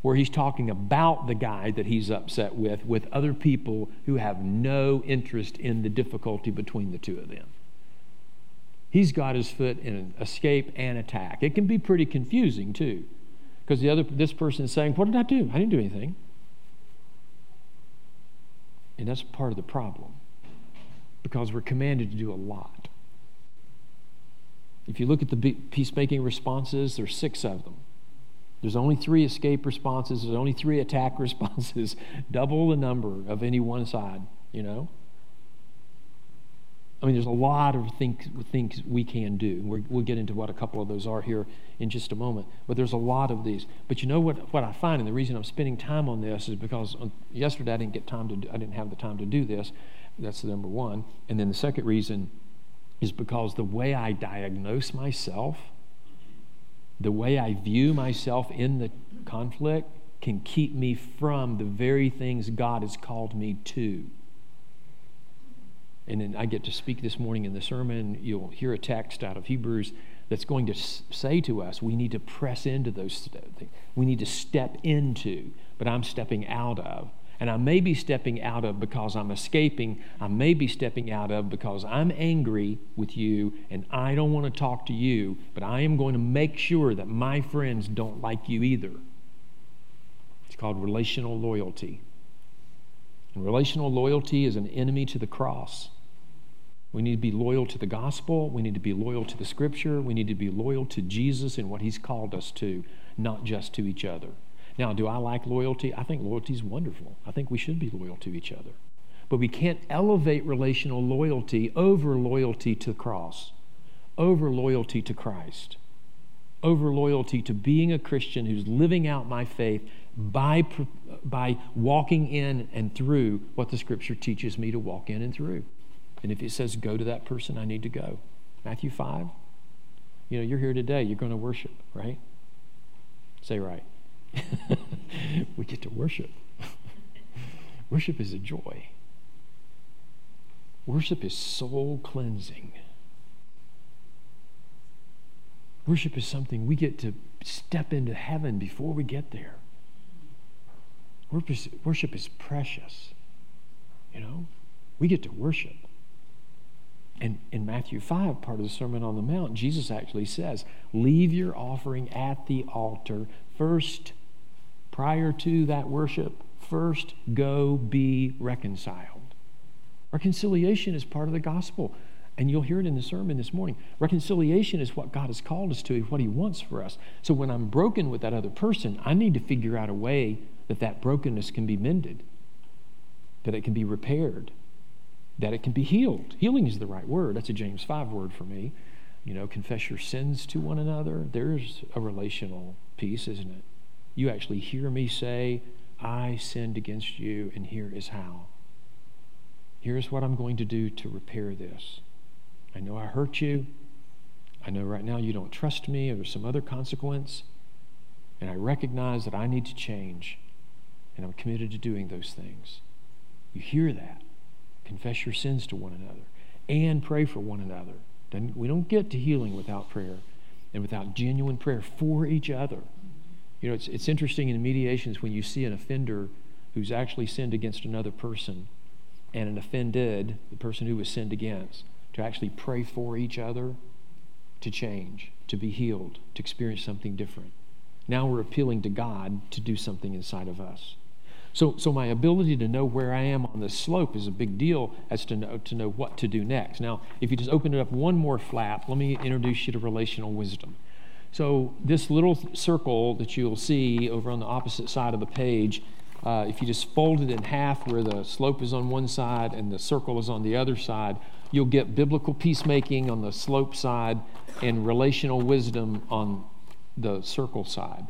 [0.00, 4.38] where he's talking about the guy that he's upset with, with other people who have
[4.44, 7.46] no interest in the difficulty between the two of them.
[8.90, 11.42] He's got his foot in escape and attack.
[11.42, 13.04] It can be pretty confusing too,
[13.64, 15.50] because the other this person is saying, "What did I do?
[15.52, 16.14] I didn't do anything,"
[18.96, 20.12] and that's part of the problem,
[21.22, 22.88] because we're commanded to do a lot.
[24.86, 27.74] If you look at the peacemaking responses, there's six of them.
[28.60, 31.96] There's only three escape responses, there's only three attack responses,
[32.30, 34.88] double the number of any one side, you know?
[37.00, 39.62] I mean, there's a lot of things, things we can do.
[39.62, 41.46] we will get into what a couple of those are here
[41.78, 42.48] in just a moment.
[42.66, 43.66] But there's a lot of these.
[43.86, 46.48] But you know what, what I find, and the reason I'm spending time on this
[46.48, 46.96] is because
[47.30, 49.70] yesterday I didn't get time to, do, I didn't have the time to do this.
[50.18, 51.04] That's the number one.
[51.28, 52.30] And then the second reason
[53.00, 55.56] is because the way I diagnose myself,
[57.00, 58.90] the way I view myself in the
[59.24, 59.88] conflict,
[60.20, 64.06] can keep me from the very things God has called me to.
[66.08, 68.18] And then I get to speak this morning in the sermon.
[68.20, 69.92] You'll hear a text out of Hebrews
[70.28, 73.70] that's going to say to us, we need to press into those things.
[73.94, 77.10] We need to step into, but I'm stepping out of.
[77.40, 80.02] And I may be stepping out of because I'm escaping.
[80.20, 84.52] I may be stepping out of because I'm angry with you and I don't want
[84.52, 88.20] to talk to you, but I am going to make sure that my friends don't
[88.20, 88.90] like you either.
[90.46, 92.00] It's called relational loyalty.
[93.34, 95.90] And relational loyalty is an enemy to the cross.
[96.92, 98.50] We need to be loyal to the gospel.
[98.50, 100.00] We need to be loyal to the scripture.
[100.00, 102.84] We need to be loyal to Jesus and what he's called us to,
[103.16, 104.30] not just to each other.
[104.78, 105.92] Now, do I like loyalty?
[105.92, 107.16] I think loyalty is wonderful.
[107.26, 108.70] I think we should be loyal to each other.
[109.28, 113.52] But we can't elevate relational loyalty over loyalty to the cross,
[114.16, 115.76] over loyalty to Christ,
[116.62, 119.82] over loyalty to being a Christian who's living out my faith
[120.16, 120.64] by,
[121.24, 125.64] by walking in and through what the scripture teaches me to walk in and through.
[126.22, 128.18] And if it says go to that person, I need to go.
[128.64, 129.26] Matthew 5.
[130.30, 132.18] You know, you're here today, you're going to worship, right?
[133.42, 133.82] Say right.
[135.56, 136.30] we get to worship.
[137.90, 138.88] worship is a joy.
[140.86, 142.72] Worship is soul cleansing.
[145.86, 149.54] Worship is something we get to step into heaven before we get there.
[151.30, 153.10] Worship is, precious.
[154.14, 154.46] You know,
[154.98, 155.76] we get to worship.
[157.20, 161.32] And in Matthew 5, part of the Sermon on the Mount, Jesus actually says, Leave
[161.32, 163.26] your offering at the altar
[163.56, 164.12] first,
[164.98, 166.42] prior to that worship.
[166.58, 169.32] First, go be reconciled.
[170.10, 171.94] Reconciliation is part of the gospel.
[172.36, 173.76] And you'll hear it in the sermon this morning.
[174.00, 176.98] Reconciliation is what God has called us to, what He wants for us.
[177.22, 180.40] So when I'm broken with that other person, I need to figure out a way
[180.66, 182.24] that that brokenness can be mended,
[183.44, 184.50] that it can be repaired,
[185.38, 186.34] that it can be healed.
[186.38, 187.36] Healing is the right word.
[187.36, 188.72] That's a James 5 word for me.
[189.24, 191.24] You know, confess your sins to one another.
[191.30, 193.62] There's a relational piece, isn't it?
[194.14, 195.62] You actually hear me say,
[196.00, 198.46] I sinned against you, and here is how.
[199.80, 202.00] Here's what I'm going to do to repair this.
[202.74, 203.66] I know I hurt you.
[204.66, 207.44] I know right now you don't trust me, or there's some other consequence.
[208.40, 210.38] And I recognize that I need to change,
[211.16, 212.80] and I'm committed to doing those things.
[213.52, 214.22] You hear that
[214.84, 216.22] confess your sins to one another,
[216.68, 217.92] and pray for one another.
[218.54, 220.18] We don't get to healing without prayer
[220.72, 222.78] and without genuine prayer for each other.
[223.60, 226.28] You know, it's, it's interesting in mediations when you see an offender
[226.74, 228.68] who's actually sinned against another person
[229.34, 233.74] and an offended, the person who was sinned against, to actually pray for each other
[234.60, 237.52] to change, to be healed, to experience something different.
[238.06, 240.94] Now we're appealing to God to do something inside of us.
[241.52, 244.58] So, so my ability to know where I am on the slope is a big
[244.58, 246.80] deal as to know, to know what to do next.
[246.80, 249.78] Now, if you just open it up one more flap, let me introduce you to
[249.78, 250.76] relational wisdom.
[251.32, 255.82] So this little circle that you'll see over on the opposite side of the page,
[256.24, 259.52] uh, if you just fold it in half where the slope is on one side
[259.52, 261.16] and the circle is on the other side,
[261.50, 264.18] you'll get biblical peacemaking on the slope side
[264.62, 266.44] and relational wisdom on
[266.96, 268.08] the circle side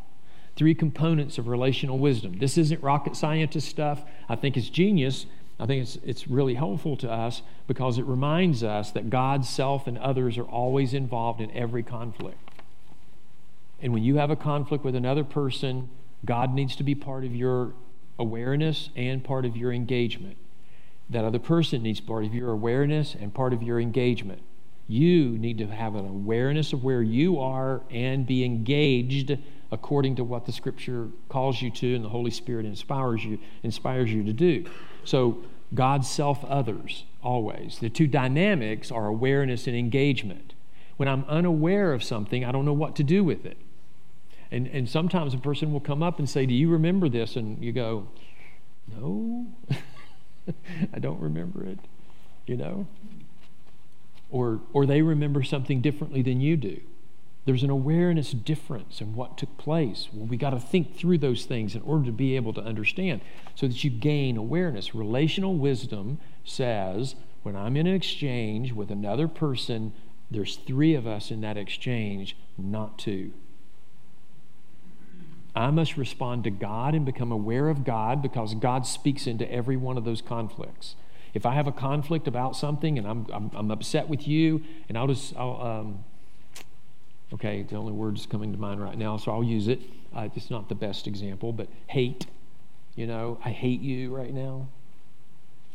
[0.58, 2.36] three components of relational wisdom.
[2.40, 4.02] This isn't rocket scientist stuff.
[4.28, 5.26] I think it's genius.
[5.60, 9.86] I think it's, it's really helpful to us because it reminds us that God, self,
[9.86, 12.38] and others are always involved in every conflict.
[13.80, 15.88] And when you have a conflict with another person,
[16.24, 17.74] God needs to be part of your
[18.18, 20.36] awareness and part of your engagement.
[21.10, 24.42] That other person needs part of your awareness and part of your engagement.
[24.88, 29.36] You need to have an awareness of where you are and be engaged
[29.70, 34.10] according to what the scripture calls you to and the Holy Spirit inspires you, inspires
[34.10, 34.64] you to do.
[35.04, 37.78] So God's self others always.
[37.78, 40.54] The two dynamics are awareness and engagement.
[40.96, 43.58] When I'm unaware of something, I don't know what to do with it.
[44.50, 47.36] And, and sometimes a person will come up and say, Do you remember this?
[47.36, 48.08] And you go,
[48.96, 49.46] No,
[50.92, 51.78] I don't remember it,
[52.46, 52.86] you know?
[54.30, 56.80] Or, or they remember something differently than you do.
[57.46, 60.08] There's an awareness difference in what took place.
[60.12, 63.22] Well, we got to think through those things in order to be able to understand
[63.54, 64.94] so that you gain awareness.
[64.94, 69.94] Relational wisdom says, when I'm in an exchange with another person,
[70.30, 73.32] there's three of us in that exchange, not two.
[75.58, 79.76] I must respond to God and become aware of God because God speaks into every
[79.76, 80.94] one of those conflicts.
[81.34, 84.96] If I have a conflict about something and I'm, I'm, I'm upset with you, and
[84.96, 86.04] I'll just, I'll, um,
[87.34, 89.80] okay, the only word is coming to mind right now, so I'll use it.
[90.14, 92.26] Uh, it's not the best example, but hate.
[92.94, 94.68] You know, I hate you right now.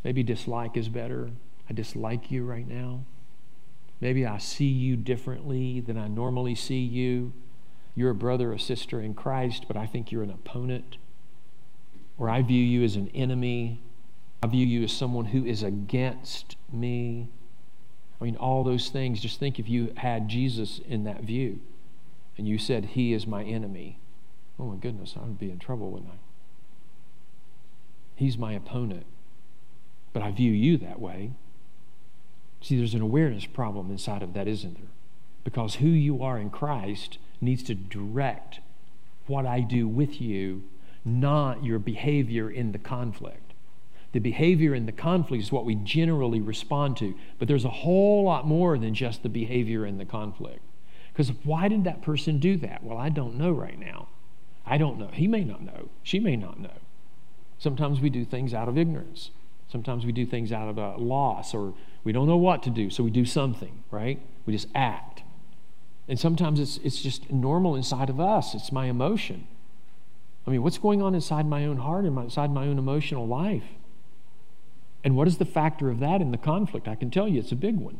[0.03, 1.29] Maybe dislike is better.
[1.69, 3.03] I dislike you right now.
[4.01, 7.33] Maybe I see you differently than I normally see you.
[7.95, 10.97] You're a brother or sister in Christ, but I think you're an opponent.
[12.17, 13.81] Or I view you as an enemy.
[14.41, 17.29] I view you as someone who is against me.
[18.19, 19.19] I mean, all those things.
[19.19, 21.59] Just think if you had Jesus in that view
[22.37, 23.99] and you said, He is my enemy.
[24.59, 26.17] Oh my goodness, I would be in trouble, wouldn't I?
[28.15, 29.05] He's my opponent.
[30.13, 31.31] But I view you that way.
[32.61, 34.91] See, there's an awareness problem inside of that, isn't there?
[35.43, 38.59] Because who you are in Christ needs to direct
[39.27, 40.63] what I do with you,
[41.05, 43.53] not your behavior in the conflict.
[44.11, 48.23] The behavior in the conflict is what we generally respond to, but there's a whole
[48.23, 50.59] lot more than just the behavior in the conflict.
[51.11, 52.83] Because why did that person do that?
[52.83, 54.07] Well, I don't know right now.
[54.65, 55.09] I don't know.
[55.13, 55.89] He may not know.
[56.03, 56.77] She may not know.
[57.57, 59.31] Sometimes we do things out of ignorance.
[59.67, 61.73] Sometimes we do things out of a loss or
[62.03, 64.19] we don't know what to do, so we do something, right?
[64.45, 65.23] We just act.
[66.07, 68.53] And sometimes it's, it's just normal inside of us.
[68.53, 69.47] It's my emotion.
[70.45, 73.63] I mean, what's going on inside my own heart and inside my own emotional life?
[75.03, 76.87] And what is the factor of that in the conflict?
[76.87, 77.99] I can tell you it's a big one.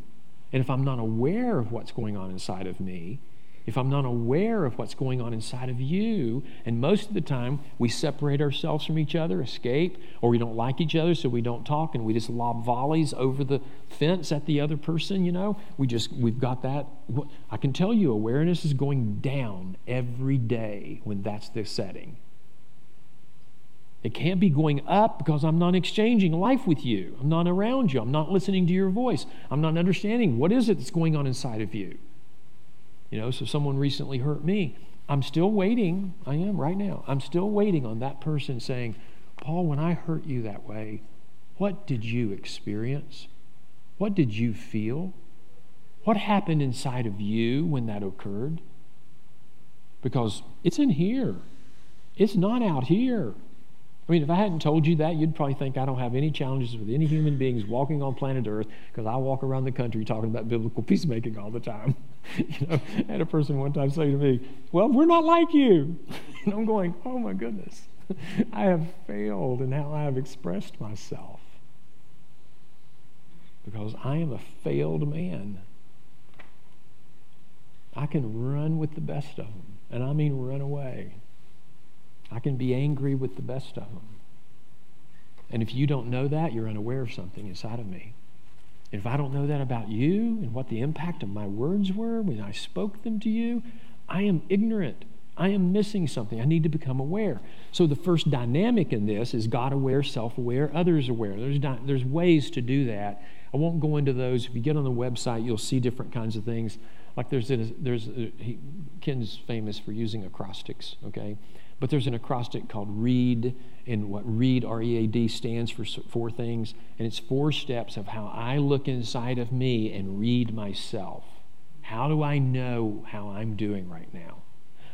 [0.51, 3.19] And if I'm not aware of what's going on inside of me,
[3.65, 7.21] if I'm not aware of what's going on inside of you, and most of the
[7.21, 11.29] time we separate ourselves from each other, escape, or we don't like each other, so
[11.29, 15.23] we don't talk, and we just lob volleys over the fence at the other person,
[15.23, 16.87] you know, we just, we've got that.
[17.49, 22.17] I can tell you, awareness is going down every day when that's the setting.
[24.03, 27.17] It can't be going up because I'm not exchanging life with you.
[27.21, 28.01] I'm not around you.
[28.01, 29.25] I'm not listening to your voice.
[29.49, 31.97] I'm not understanding what is it that's going on inside of you.
[33.13, 34.75] You know, so someone recently hurt me.
[35.07, 36.15] I'm still waiting.
[36.25, 37.03] I am right now.
[37.05, 38.95] I'm still waiting on that person saying,
[39.37, 41.03] Paul, when I hurt you that way,
[41.57, 43.27] what did you experience?
[43.99, 45.13] What did you feel?
[46.05, 48.61] What happened inside of you when that occurred?
[50.01, 51.35] Because it's in here,
[52.17, 53.35] it's not out here.
[54.07, 56.29] I mean, if I hadn't told you that, you'd probably think I don't have any
[56.29, 60.03] challenges with any human beings walking on planet Earth because I walk around the country
[60.03, 61.95] talking about biblical peacemaking all the time.
[62.37, 64.41] you know, I had a person one time say to me,
[64.73, 65.97] Well, we're not like you.
[66.45, 67.83] and I'm going, Oh my goodness.
[68.53, 71.39] I have failed in how I have expressed myself
[73.63, 75.61] because I am a failed man.
[77.95, 81.13] I can run with the best of them, and I mean run away.
[82.33, 84.07] I can be angry with the best of them.
[85.49, 88.13] And if you don't know that, you're unaware of something inside of me.
[88.91, 91.91] And if I don't know that about you and what the impact of my words
[91.91, 93.63] were when I spoke them to you,
[94.09, 95.05] I am ignorant.
[95.35, 96.39] I am missing something.
[96.39, 97.39] I need to become aware.
[97.71, 101.35] So the first dynamic in this is God aware, self aware, others aware.
[101.35, 103.23] There's, there's ways to do that.
[103.53, 104.45] I won't go into those.
[104.45, 106.77] If you get on the website, you'll see different kinds of things.
[107.15, 108.05] Like there's, a, there's
[108.37, 108.59] he,
[109.01, 111.37] Ken's famous for using acrostics, okay?
[111.83, 113.53] But there's an acrostic called READ,
[113.85, 116.73] and what READ, R E A D, stands for four things.
[116.97, 121.25] And it's four steps of how I look inside of me and read myself.
[121.81, 124.43] How do I know how I'm doing right now?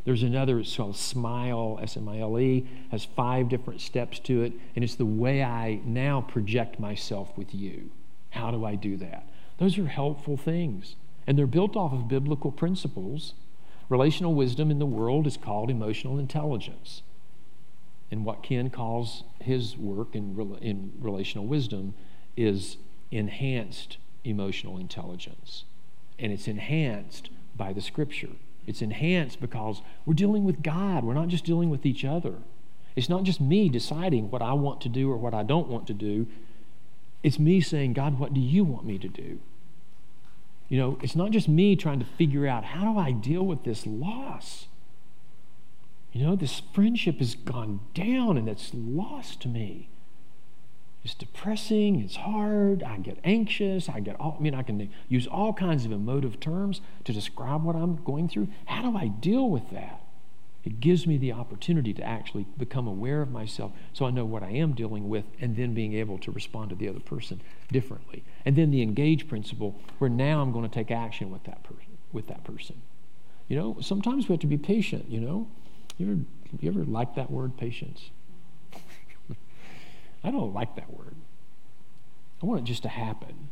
[0.03, 4.41] There's another, it's called SMILE, S M I L E, has five different steps to
[4.41, 7.91] it, and it's the way I now project myself with you.
[8.31, 9.29] How do I do that?
[9.59, 10.95] Those are helpful things,
[11.27, 13.35] and they're built off of biblical principles
[13.89, 17.01] Relational wisdom in the world is called emotional intelligence.
[18.11, 21.95] And what Ken calls his work in, in relational wisdom
[22.37, 22.77] is
[23.11, 25.63] enhanced emotional intelligence.
[26.17, 28.31] And it's enhanced by the scripture.
[28.67, 32.35] It's enhanced because we're dealing with God, we're not just dealing with each other.
[32.95, 35.87] It's not just me deciding what I want to do or what I don't want
[35.87, 36.27] to do.
[37.23, 39.39] It's me saying, God, what do you want me to do?
[40.69, 43.63] You know, it's not just me trying to figure out how do I deal with
[43.63, 44.67] this loss.
[46.11, 49.89] You know, this friendship has gone down and it's lost to me.
[51.03, 55.27] It's depressing, it's hard, I get anxious, I get all, I mean, I can use
[55.27, 58.49] all kinds of emotive terms to describe what I'm going through.
[58.65, 59.98] How do I deal with that?
[60.65, 64.43] It gives me the opportunity to actually become aware of myself so I know what
[64.43, 67.41] I am dealing with and then being able to respond to the other person
[67.71, 68.23] differently.
[68.45, 71.89] And then the engage principle where now I'm going to take action with that person
[72.11, 72.81] with that person.
[73.47, 75.47] You know, sometimes we have to be patient, you know.
[75.97, 76.19] You ever,
[76.59, 78.09] you ever like that word, patience?
[80.23, 81.15] I don't like that word.
[82.41, 83.49] I want it just to happen.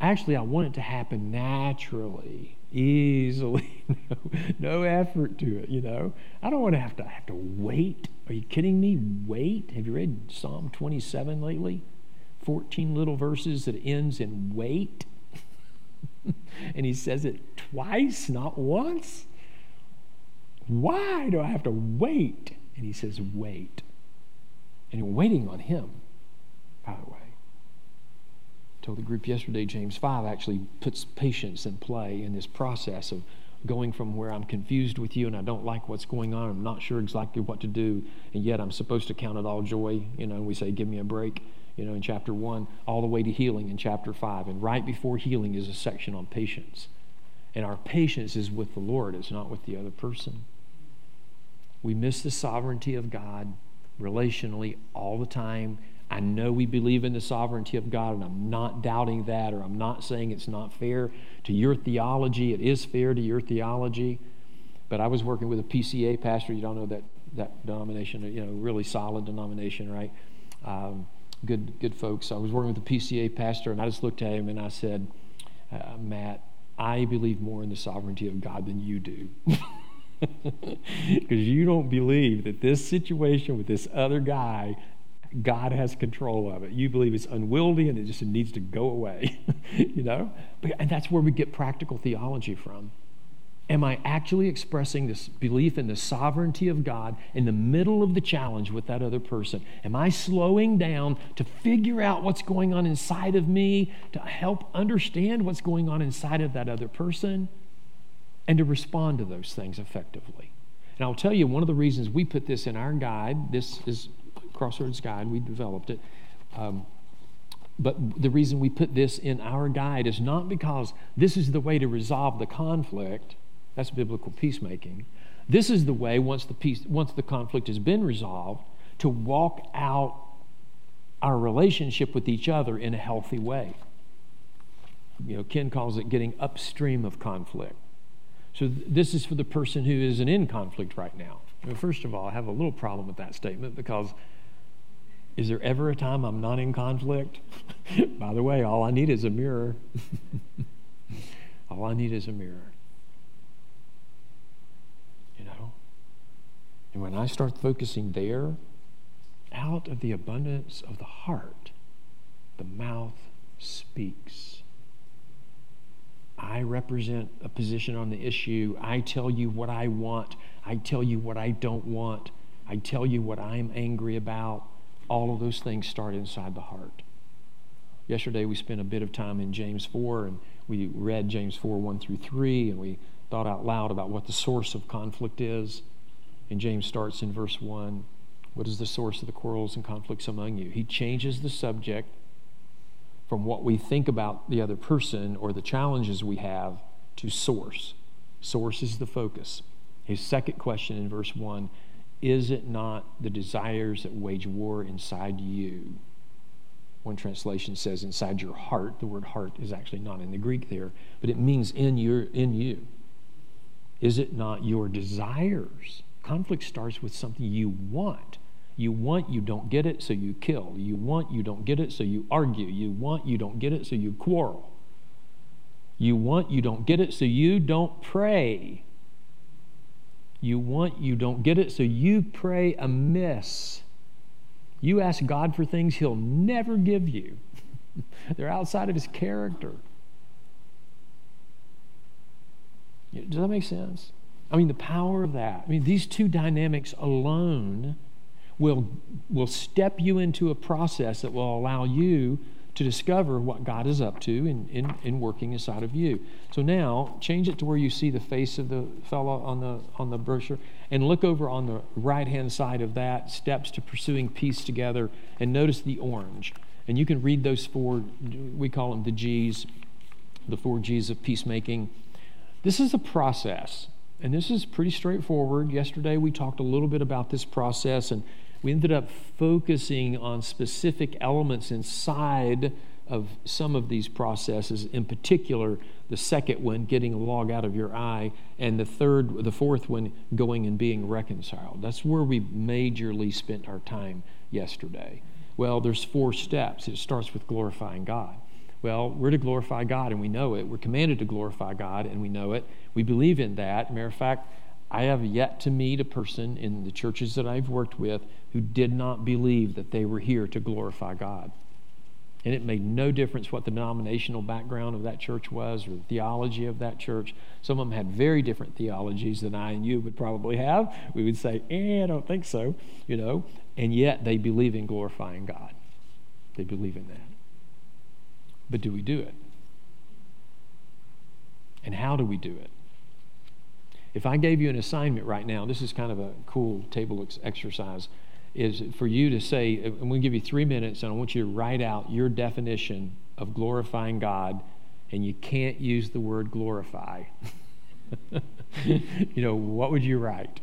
[0.00, 4.16] Actually, I want it to happen naturally, easily, no,
[4.58, 6.12] no effort to it, you know.
[6.42, 8.08] I don't want to have to have to wait.
[8.28, 8.98] Are you kidding me?
[9.26, 9.70] Wait?
[9.72, 11.82] Have you read Psalm 27 lately?
[12.42, 15.04] 14 little verses that ends in wait.
[16.74, 19.26] and he says it twice, not once.
[20.66, 22.56] Why do I have to wait?
[22.76, 23.82] And he says, wait.
[24.92, 25.90] And you're waiting on him,
[26.86, 27.19] by the way
[28.82, 33.22] told the group yesterday, James 5 actually puts patience in play in this process of
[33.66, 36.62] going from where I'm confused with you and I don't like what's going on, I'm
[36.62, 38.02] not sure exactly what to do,
[38.32, 40.02] and yet I'm supposed to count it all joy.
[40.16, 41.42] You know, we say, give me a break,
[41.76, 44.48] you know, in chapter 1, all the way to healing in chapter 5.
[44.48, 46.88] And right before healing is a section on patience.
[47.54, 50.44] And our patience is with the Lord, it's not with the other person.
[51.82, 53.54] We miss the sovereignty of God
[54.00, 55.78] relationally all the time
[56.10, 59.62] I know we believe in the sovereignty of God, and I'm not doubting that, or
[59.62, 61.10] I'm not saying it's not fair
[61.44, 62.52] to your theology.
[62.52, 64.18] It is fair to your theology.
[64.88, 66.52] But I was working with a PCA pastor.
[66.52, 67.04] You don't know that,
[67.36, 70.10] that denomination, you know, really solid denomination, right?
[70.64, 71.06] Um,
[71.44, 72.32] good, good folks.
[72.32, 74.68] I was working with a PCA pastor, and I just looked at him and I
[74.68, 75.06] said,
[75.70, 76.42] uh, Matt,
[76.76, 79.28] I believe more in the sovereignty of God than you do.
[80.20, 84.76] Because you don't believe that this situation with this other guy
[85.42, 86.72] God has control of it.
[86.72, 89.38] You believe it's unwieldy and it just needs to go away,
[89.72, 90.32] you know?
[90.78, 92.90] And that's where we get practical theology from.
[93.68, 98.14] Am I actually expressing this belief in the sovereignty of God in the middle of
[98.14, 99.64] the challenge with that other person?
[99.84, 104.68] Am I slowing down to figure out what's going on inside of me, to help
[104.74, 107.48] understand what's going on inside of that other person,
[108.48, 110.50] and to respond to those things effectively?
[110.98, 113.78] And I'll tell you, one of the reasons we put this in our guide, this
[113.86, 114.08] is
[114.60, 115.26] Crossroads Guide.
[115.28, 115.98] We developed it.
[116.54, 116.84] Um,
[117.78, 121.60] but the reason we put this in our guide is not because this is the
[121.60, 123.36] way to resolve the conflict.
[123.74, 125.06] That's biblical peacemaking.
[125.48, 128.62] This is the way, once the, peace, once the conflict has been resolved,
[128.98, 130.14] to walk out
[131.22, 133.76] our relationship with each other in a healthy way.
[135.26, 137.76] You know, Ken calls it getting upstream of conflict.
[138.52, 141.40] So, th- this is for the person who isn't in conflict right now.
[141.64, 144.12] Well, first of all, I have a little problem with that statement because
[145.40, 147.38] is there ever a time I'm not in conflict?
[148.18, 149.74] By the way, all I need is a mirror.
[151.70, 152.74] all I need is a mirror.
[155.38, 155.72] You know?
[156.92, 158.56] And when I start focusing there,
[159.50, 161.70] out of the abundance of the heart,
[162.58, 163.16] the mouth
[163.58, 164.62] speaks.
[166.38, 168.76] I represent a position on the issue.
[168.78, 170.36] I tell you what I want.
[170.66, 172.30] I tell you what I don't want.
[172.68, 174.66] I tell you what I'm angry about
[175.10, 177.02] all of those things start inside the heart.
[178.06, 180.38] Yesterday, we spent a bit of time in James 4, and
[180.68, 182.98] we read James 4 1 through 3, and we
[183.28, 185.82] thought out loud about what the source of conflict is.
[186.48, 188.04] And James starts in verse 1
[188.54, 190.70] What is the source of the quarrels and conflicts among you?
[190.70, 192.08] He changes the subject
[193.28, 196.78] from what we think about the other person or the challenges we have
[197.16, 197.94] to source.
[198.40, 199.62] Source is the focus.
[200.04, 201.68] His second question in verse 1
[202.22, 205.98] is it not the desires that wage war inside you?
[207.02, 209.00] One translation says inside your heart.
[209.00, 212.24] The word heart is actually not in the Greek there, but it means in your
[212.24, 212.86] in you.
[214.00, 216.02] Is it not your desires?
[216.22, 218.38] Conflict starts with something you want.
[218.76, 220.74] You want, you don't get it, so you kill.
[220.76, 222.66] You want, you don't get it, so you argue.
[222.66, 224.70] You want, you don't get it, so you quarrel.
[225.98, 228.84] You want, you don't get it, so you don't pray.
[230.40, 233.82] You want, you don't get it, so you pray amiss.
[234.80, 237.38] You ask God for things He'll never give you,
[238.36, 239.72] they're outside of His character.
[243.12, 244.12] Does that make sense?
[244.50, 245.64] I mean, the power of that.
[245.66, 247.96] I mean, these two dynamics alone
[248.58, 248.88] will,
[249.28, 252.38] will step you into a process that will allow you
[252.74, 256.20] to discover what God is up to in, in, in working inside of you.
[256.52, 259.80] So now, change it to where you see the face of the fellow on the,
[259.96, 260.58] on the brochure
[260.90, 265.10] and look over on the right hand side of that, steps to pursuing peace together,
[265.38, 266.52] and notice the orange.
[266.88, 268.02] And you can read those four,
[268.56, 269.66] we call them the G's,
[270.48, 271.90] the four G's of peacemaking.
[272.62, 273.88] This is a process.
[274.22, 275.70] And this is pretty straightforward.
[275.70, 278.22] Yesterday we talked a little bit about this process, and
[278.62, 279.08] we ended up
[279.38, 282.72] focusing on specific elements inside
[283.08, 287.74] of some of these processes, in particular, the second one, getting a log out of
[287.74, 291.82] your eye, and the third, the fourth one, going and being reconciled.
[291.82, 295.22] That's where we majorly spent our time yesterday.
[295.56, 296.88] Well, there's four steps.
[296.88, 298.36] It starts with glorifying God.
[298.82, 300.66] Well, we're to glorify God and we know it.
[300.66, 302.64] We're commanded to glorify God and we know it.
[302.94, 303.92] We believe in that.
[303.92, 304.50] Matter of fact,
[304.90, 308.22] I have yet to meet a person in the churches that I've worked with
[308.52, 311.52] who did not believe that they were here to glorify God.
[312.44, 316.02] And it made no difference what the denominational background of that church was or the
[316.08, 317.34] theology of that church.
[317.60, 320.92] Some of them had very different theologies than I and you would probably have.
[321.14, 322.74] We would say, eh, I don't think so,
[323.06, 323.44] you know.
[323.76, 325.74] And yet they believe in glorifying God.
[326.56, 327.28] They believe in that.
[328.70, 329.34] But do we do it?
[331.84, 332.70] And how do we do it?
[334.14, 337.26] If I gave you an assignment right now, this is kind of a cool table
[337.42, 338.08] exercise,
[338.54, 341.34] is for you to say, I'm going to give you three minutes, and I want
[341.34, 344.60] you to write out your definition of glorifying God,
[345.12, 347.24] and you can't use the word glorify.
[348.84, 350.60] you know, what would you write?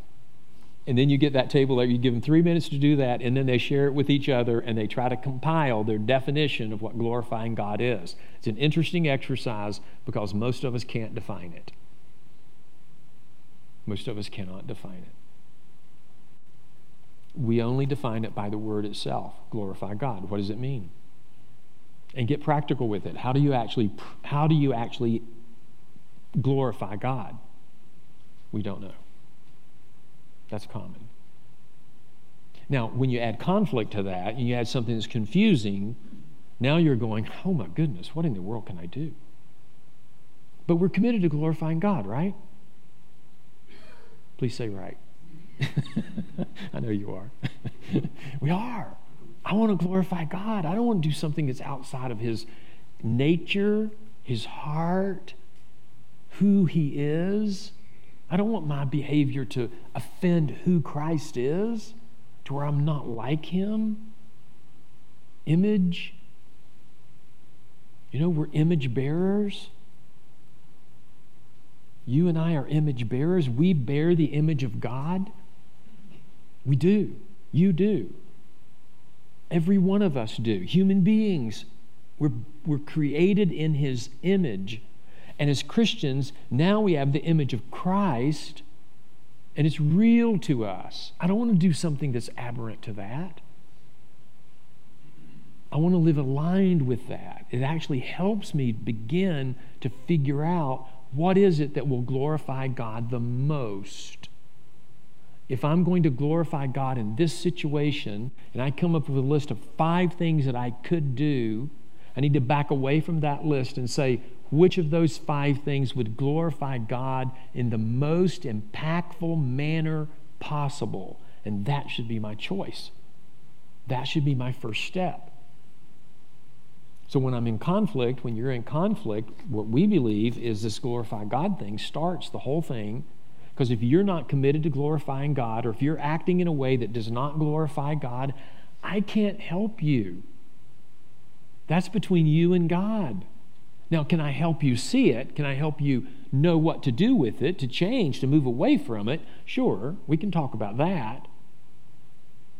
[0.85, 3.21] And then you get that table there, you give them three minutes to do that,
[3.21, 6.71] and then they share it with each other and they try to compile their definition
[6.71, 8.15] of what glorifying God is.
[8.37, 11.73] It's an interesting exercise because most of us can't define it.
[13.87, 15.13] Most of us cannot define it.
[17.33, 20.29] We only define it by the word itself glorify God.
[20.29, 20.89] What does it mean?
[22.13, 23.17] And get practical with it.
[23.17, 23.91] How do you actually,
[24.23, 25.21] how do you actually
[26.39, 27.37] glorify God?
[28.51, 28.93] We don't know.
[30.49, 31.07] That's common.
[32.69, 35.95] Now, when you add conflict to that and you add something that's confusing,
[36.59, 39.13] now you're going, oh my goodness, what in the world can I do?
[40.65, 42.35] But we're committed to glorifying God, right?
[44.37, 44.97] Please say right.
[46.73, 47.31] I know you are.
[48.39, 48.95] we are.
[49.43, 50.65] I want to glorify God.
[50.65, 52.45] I don't want to do something that's outside of His
[53.01, 53.89] nature,
[54.23, 55.33] His heart,
[56.31, 57.71] who He is.
[58.29, 61.93] I don't want my behavior to offend who Christ is,
[62.45, 64.13] to where I'm not like him.
[65.45, 66.13] Image.
[68.11, 69.69] You know, we're image bearers.
[72.07, 73.49] You and I are image bearers.
[73.49, 75.29] We bear the image of God.
[76.65, 77.15] We do.
[77.51, 78.13] You do.
[79.51, 80.59] Every one of us do.
[80.59, 81.65] Human beings,
[82.17, 82.31] we're,
[82.65, 84.81] we're created in His image.
[85.37, 88.63] And as Christians, now we have the image of Christ,
[89.57, 91.11] and it's real to us.
[91.19, 93.41] I don't want to do something that's aberrant to that.
[95.71, 97.45] I want to live aligned with that.
[97.51, 100.87] It actually helps me begin to figure out
[101.17, 104.29] what is it that will glorify God the most.
[105.49, 109.27] If I'm going to glorify God in this situation, and I come up with a
[109.27, 111.69] list of five things that I could do,
[112.15, 115.95] I need to back away from that list and say, which of those five things
[115.95, 120.07] would glorify God in the most impactful manner
[120.39, 121.19] possible?
[121.43, 122.91] And that should be my choice.
[123.87, 125.26] That should be my first step.
[127.07, 131.23] So when I'm in conflict, when you're in conflict, what we believe is this glorify
[131.23, 133.05] God thing starts the whole thing.
[133.53, 136.75] Because if you're not committed to glorifying God, or if you're acting in a way
[136.75, 138.33] that does not glorify God,
[138.83, 140.21] I can't help you.
[141.67, 143.25] That's between you and God.
[143.89, 145.33] Now, can I help you see it?
[145.35, 148.77] Can I help you know what to do with it, to change, to move away
[148.77, 149.21] from it?
[149.45, 151.27] Sure, we can talk about that.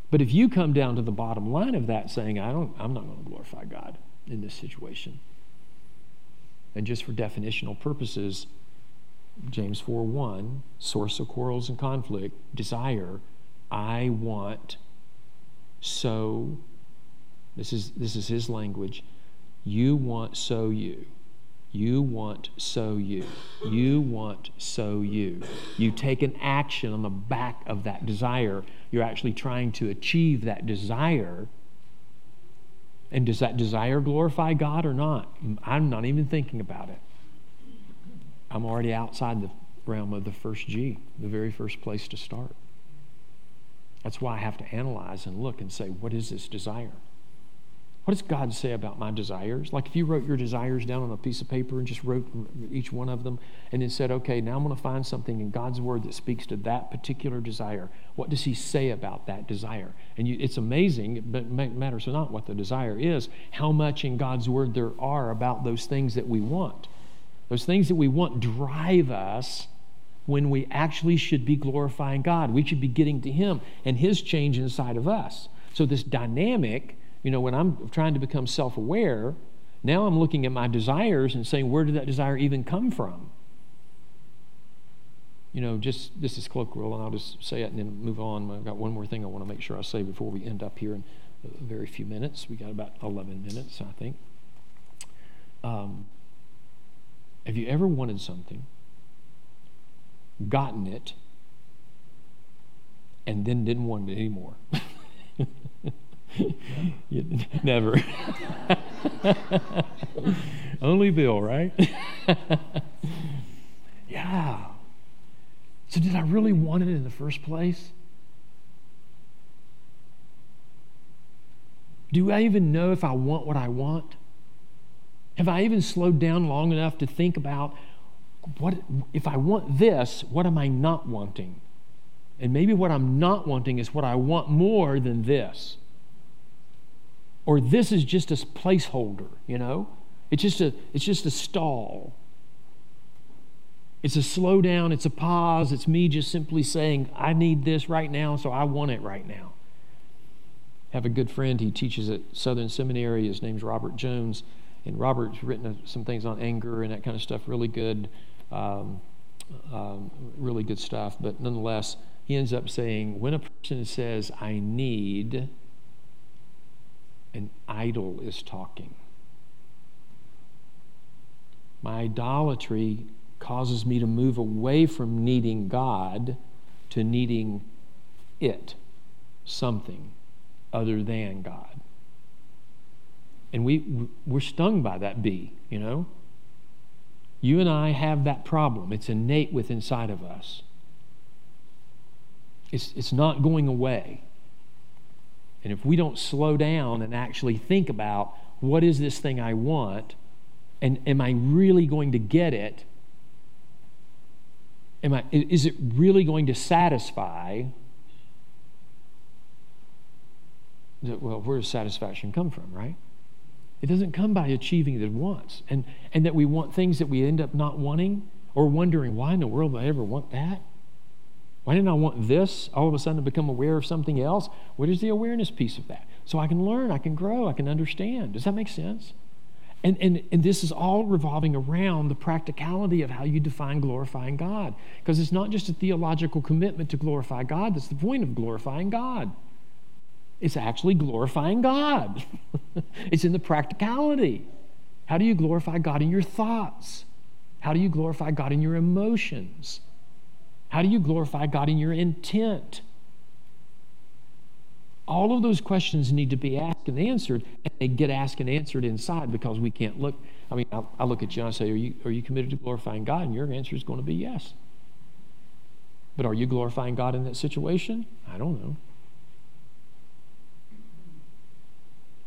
[0.10, 2.94] But if you come down to the bottom line of that saying, I don't, I'm
[2.94, 3.98] not going to glorify God
[4.30, 5.20] in this situation.
[6.76, 8.48] And just for definitional purposes,
[9.50, 13.20] James 4 1, source of quarrels and conflict, desire,
[13.72, 14.78] I want,
[15.82, 16.58] so,
[17.56, 19.04] this is, this is his language,
[19.64, 21.06] you want, so you.
[21.72, 23.26] You want, so you.
[23.66, 25.42] You want, so you.
[25.78, 28.64] You take an action on the back of that desire.
[28.90, 31.48] You're actually trying to achieve that desire.
[33.12, 35.34] And does that desire glorify God or not?
[35.64, 37.00] I'm not even thinking about it.
[38.52, 39.50] I'm already outside the
[39.86, 42.56] realm of the first G, the very first place to start.
[44.04, 46.92] That's why I have to analyze and look and say, what is this desire?
[48.08, 49.74] What does God say about my desires?
[49.74, 52.26] Like if you wrote your desires down on a piece of paper and just wrote
[52.72, 53.38] each one of them
[53.74, 56.46] and then said, okay, now I'm going to find something in God's word that speaks
[56.46, 57.90] to that particular desire.
[58.16, 59.94] What does He say about that desire?
[60.16, 64.16] And you, it's amazing, but it matters not what the desire is, how much in
[64.16, 66.88] God's word there are about those things that we want.
[67.50, 69.68] Those things that we want drive us
[70.28, 72.52] when we actually should be glorifying God.
[72.52, 75.50] We should be getting to Him and His change inside of us.
[75.74, 76.98] So, this dynamic,
[77.28, 79.36] you know, when I'm trying to become self aware,
[79.84, 83.32] now I'm looking at my desires and saying, where did that desire even come from?
[85.52, 88.50] You know, just this is colloquial, and I'll just say it and then move on.
[88.50, 90.64] I've got one more thing I want to make sure I say before we end
[90.64, 91.04] up here in
[91.44, 92.50] a very few minutes.
[92.50, 94.16] We got about 11 minutes, I think.
[95.66, 96.06] Um,
[97.46, 98.66] have you ever wanted something,
[100.48, 101.12] gotten it,
[103.26, 104.54] and then didn't want it anymore?
[107.64, 108.04] Never.
[110.82, 111.74] Only Bill, right?
[114.10, 114.66] yeah.
[115.90, 117.90] So, did I really want it in the first place?
[122.12, 124.16] Do I even know if I want what I want?
[125.38, 127.76] Have I even slowed down long enough to think about
[128.60, 128.76] what
[129.14, 131.60] if I want this, what am I not wanting?
[132.40, 135.78] And maybe what I'm not wanting is what I want more than this.
[137.48, 139.88] Or this is just a placeholder, you know?
[140.30, 142.14] It's just a it's just a stall.
[144.04, 148.12] It's a slowdown, it's a pause, it's me just simply saying, I need this right
[148.12, 149.54] now, so I want it right now.
[150.94, 153.28] I have a good friend, he teaches at Southern Seminary.
[153.28, 154.44] His name's Robert Jones
[154.86, 158.10] and Robert's written some things on anger and that kind of stuff, really good,
[158.52, 159.02] um,
[159.74, 161.16] um, really good stuff.
[161.20, 165.50] But nonetheless, he ends up saying when a person says, I need,
[167.34, 168.96] an idol is talking.
[171.82, 173.06] My idolatry
[173.40, 176.38] causes me to move away from needing God
[176.90, 177.64] to needing
[178.40, 178.76] it,
[179.46, 180.12] something
[180.74, 181.82] other than God.
[183.54, 186.08] And we, we're stung by that bee, you know?
[187.40, 188.92] You and I have that problem.
[188.92, 190.64] It's innate within inside of us.
[192.72, 194.24] It's, it's not going away.
[195.68, 199.54] And if we don't slow down and actually think about what is this thing I
[199.54, 200.16] want,
[200.82, 202.86] and am I really going to get it?
[205.04, 207.64] Am I, is it really going to satisfy?
[211.02, 212.96] Well, where does satisfaction come from, right?
[213.82, 215.64] It doesn't come by achieving it once.
[215.70, 219.34] And, and that we want things that we end up not wanting or wondering, why
[219.34, 220.62] in the world would I ever want that?
[221.68, 224.48] Why didn't I want this all of a sudden to become aware of something else?
[224.78, 226.08] What is the awareness piece of that?
[226.24, 228.32] So I can learn, I can grow, I can understand.
[228.32, 229.12] Does that make sense?
[229.84, 234.38] And, and, and this is all revolving around the practicality of how you define glorifying
[234.38, 234.76] God.
[235.02, 238.90] Because it's not just a theological commitment to glorify God, that's the point of glorifying
[238.90, 239.30] God.
[240.40, 242.24] It's actually glorifying God.
[243.12, 244.48] it's in the practicality.
[245.08, 247.04] How do you glorify God in your thoughts?
[247.60, 249.82] How do you glorify God in your emotions?
[250.70, 252.82] How do you glorify God in your intent?
[255.08, 258.50] All of those questions need to be asked and answered, and they get asked and
[258.50, 260.16] answered inside because we can't look.
[260.52, 262.50] I mean, I, I look at you and I say, are you, are you committed
[262.50, 263.24] to glorifying God?
[263.24, 264.54] And your answer is going to be yes.
[266.18, 268.06] But are you glorifying God in that situation?
[268.28, 268.76] I don't know.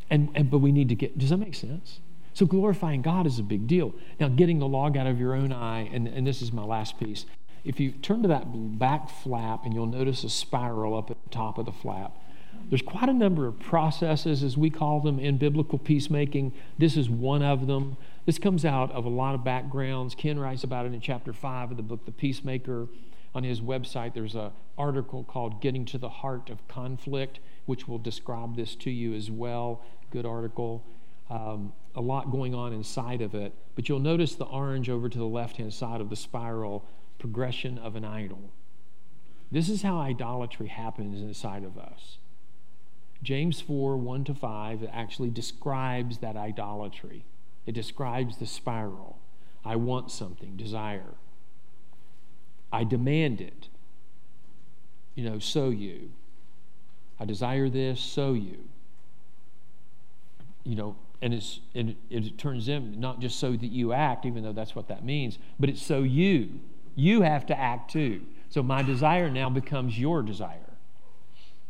[0.08, 2.00] And, and, but we need to get, does that make sense?
[2.32, 3.94] So glorifying God is a big deal.
[4.18, 6.98] Now, getting the log out of your own eye, and, and this is my last
[6.98, 7.26] piece.
[7.64, 11.30] If you turn to that back flap, and you'll notice a spiral up at the
[11.30, 12.16] top of the flap,
[12.68, 16.52] there's quite a number of processes, as we call them, in biblical peacemaking.
[16.78, 17.96] This is one of them.
[18.26, 20.14] This comes out of a lot of backgrounds.
[20.14, 22.88] Ken writes about it in chapter 5 of the book, The Peacemaker.
[23.34, 27.98] On his website, there's an article called Getting to the Heart of Conflict, which will
[27.98, 30.84] describe this to you as well good article.
[31.28, 33.52] Um, a lot going on inside of it.
[33.76, 36.84] But you'll notice the orange over to the left hand side of the spiral
[37.20, 38.50] progression of an idol.
[39.52, 42.18] This is how idolatry happens inside of us.
[43.22, 47.24] James 4 1 to 5 actually describes that idolatry,
[47.66, 49.18] it describes the spiral.
[49.64, 51.14] I want something, desire.
[52.72, 53.68] I demand it.
[55.14, 56.12] You know, so you.
[57.18, 58.70] I desire this, so you
[60.64, 64.24] you know, and, it's, and it, it turns in not just so that you act,
[64.26, 66.60] even though that's what that means, but it's so you.
[66.94, 68.22] You have to act too.
[68.48, 70.58] So my desire now becomes your desire.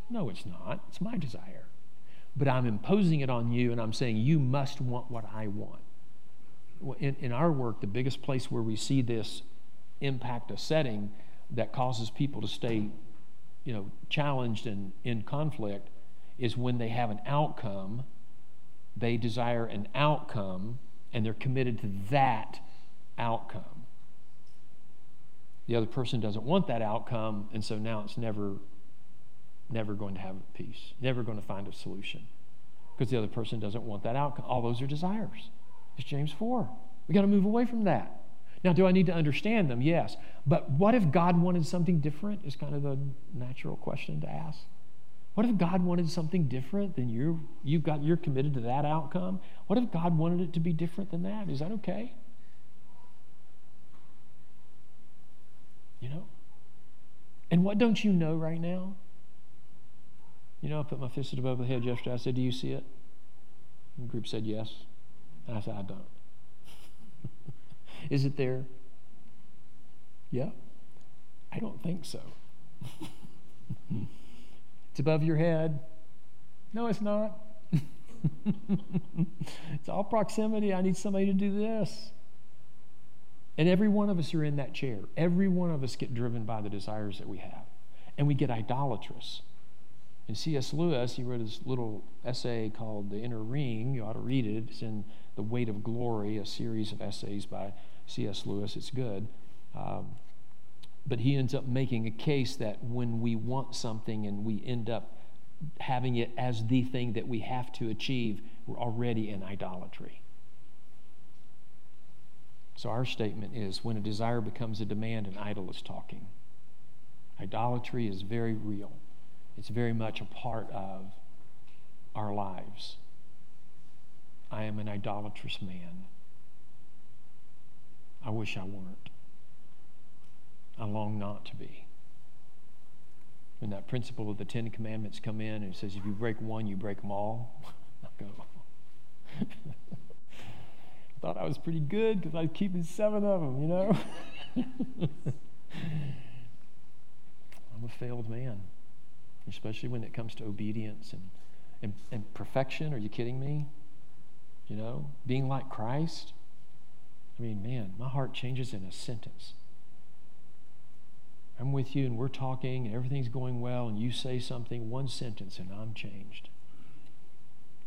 [0.09, 0.80] No, it's not.
[0.88, 1.66] It's my desire.
[2.36, 5.80] But I'm imposing it on you and I'm saying, you must want what I want.
[6.98, 9.42] In, in our work, the biggest place where we see this
[10.01, 11.10] impact a setting
[11.51, 12.88] that causes people to stay
[13.64, 15.88] you know, challenged and in conflict
[16.38, 18.05] is when they have an outcome
[18.97, 20.78] they desire an outcome
[21.12, 22.60] and they're committed to that
[23.18, 23.80] outcome.
[25.66, 28.56] The other person doesn't want that outcome, and so now it's never,
[29.70, 32.26] never going to have peace, never going to find a solution
[32.96, 34.44] because the other person doesn't want that outcome.
[34.46, 35.50] All those are desires.
[35.96, 36.68] It's James 4.
[37.08, 38.20] We got to move away from that.
[38.62, 39.80] Now, do I need to understand them?
[39.80, 40.16] Yes.
[40.46, 42.40] But what if God wanted something different?
[42.44, 42.98] Is kind of the
[43.32, 44.58] natural question to ask.
[45.34, 49.40] What if God wanted something different than you you've got you're committed to that outcome?
[49.66, 51.48] What if God wanted it to be different than that?
[51.48, 52.12] Is that okay?
[56.01, 56.24] You know?
[57.51, 58.94] And what don't you know right now?
[60.60, 62.12] You know, I put my fist above the head yesterday.
[62.12, 62.85] I said, Do you see it?
[63.97, 64.70] And the group said yes.
[65.47, 66.05] And I said, I don't.
[68.10, 68.64] Is it there?
[70.31, 70.51] Yeah.
[71.52, 72.20] I don't think so.
[73.90, 75.81] it's above your head.
[76.72, 77.39] No, it's not.
[79.74, 80.72] it's all proximity.
[80.72, 82.12] I need somebody to do this.
[83.60, 85.00] And every one of us are in that chair.
[85.18, 87.66] Every one of us get driven by the desires that we have.
[88.16, 89.42] And we get idolatrous.
[90.28, 90.72] And C.S.
[90.72, 93.92] Lewis, he wrote this little essay called The Inner Ring.
[93.92, 94.64] You ought to read it.
[94.70, 95.04] It's in
[95.36, 97.74] The Weight of Glory, a series of essays by
[98.06, 98.46] C.S.
[98.46, 98.76] Lewis.
[98.76, 99.28] It's good.
[99.76, 100.06] Um,
[101.06, 104.88] but he ends up making a case that when we want something and we end
[104.88, 105.18] up
[105.80, 110.22] having it as the thing that we have to achieve, we're already in idolatry.
[112.81, 116.28] So our statement is when a desire becomes a demand, an idol is talking.
[117.39, 118.93] Idolatry is very real,
[119.59, 121.12] it's very much a part of
[122.15, 122.97] our lives.
[124.51, 126.07] I am an idolatrous man.
[128.24, 129.11] I wish I weren't.
[130.78, 131.85] I long not to be.
[133.59, 136.40] When that principle of the Ten Commandments come in and it says, if you break
[136.40, 137.61] one, you break them all,
[138.05, 138.47] I go.
[141.20, 143.97] Thought I was pretty good because I was keeping seven of them, you know?
[147.74, 148.62] I'm a failed man,
[149.48, 151.22] especially when it comes to obedience and,
[151.82, 152.94] and, and perfection.
[152.94, 153.66] Are you kidding me?
[154.68, 156.32] You know, being like Christ.
[157.38, 159.55] I mean, man, my heart changes in a sentence.
[161.59, 165.09] I'm with you and we're talking and everything's going well, and you say something, one
[165.09, 166.48] sentence, and I'm changed.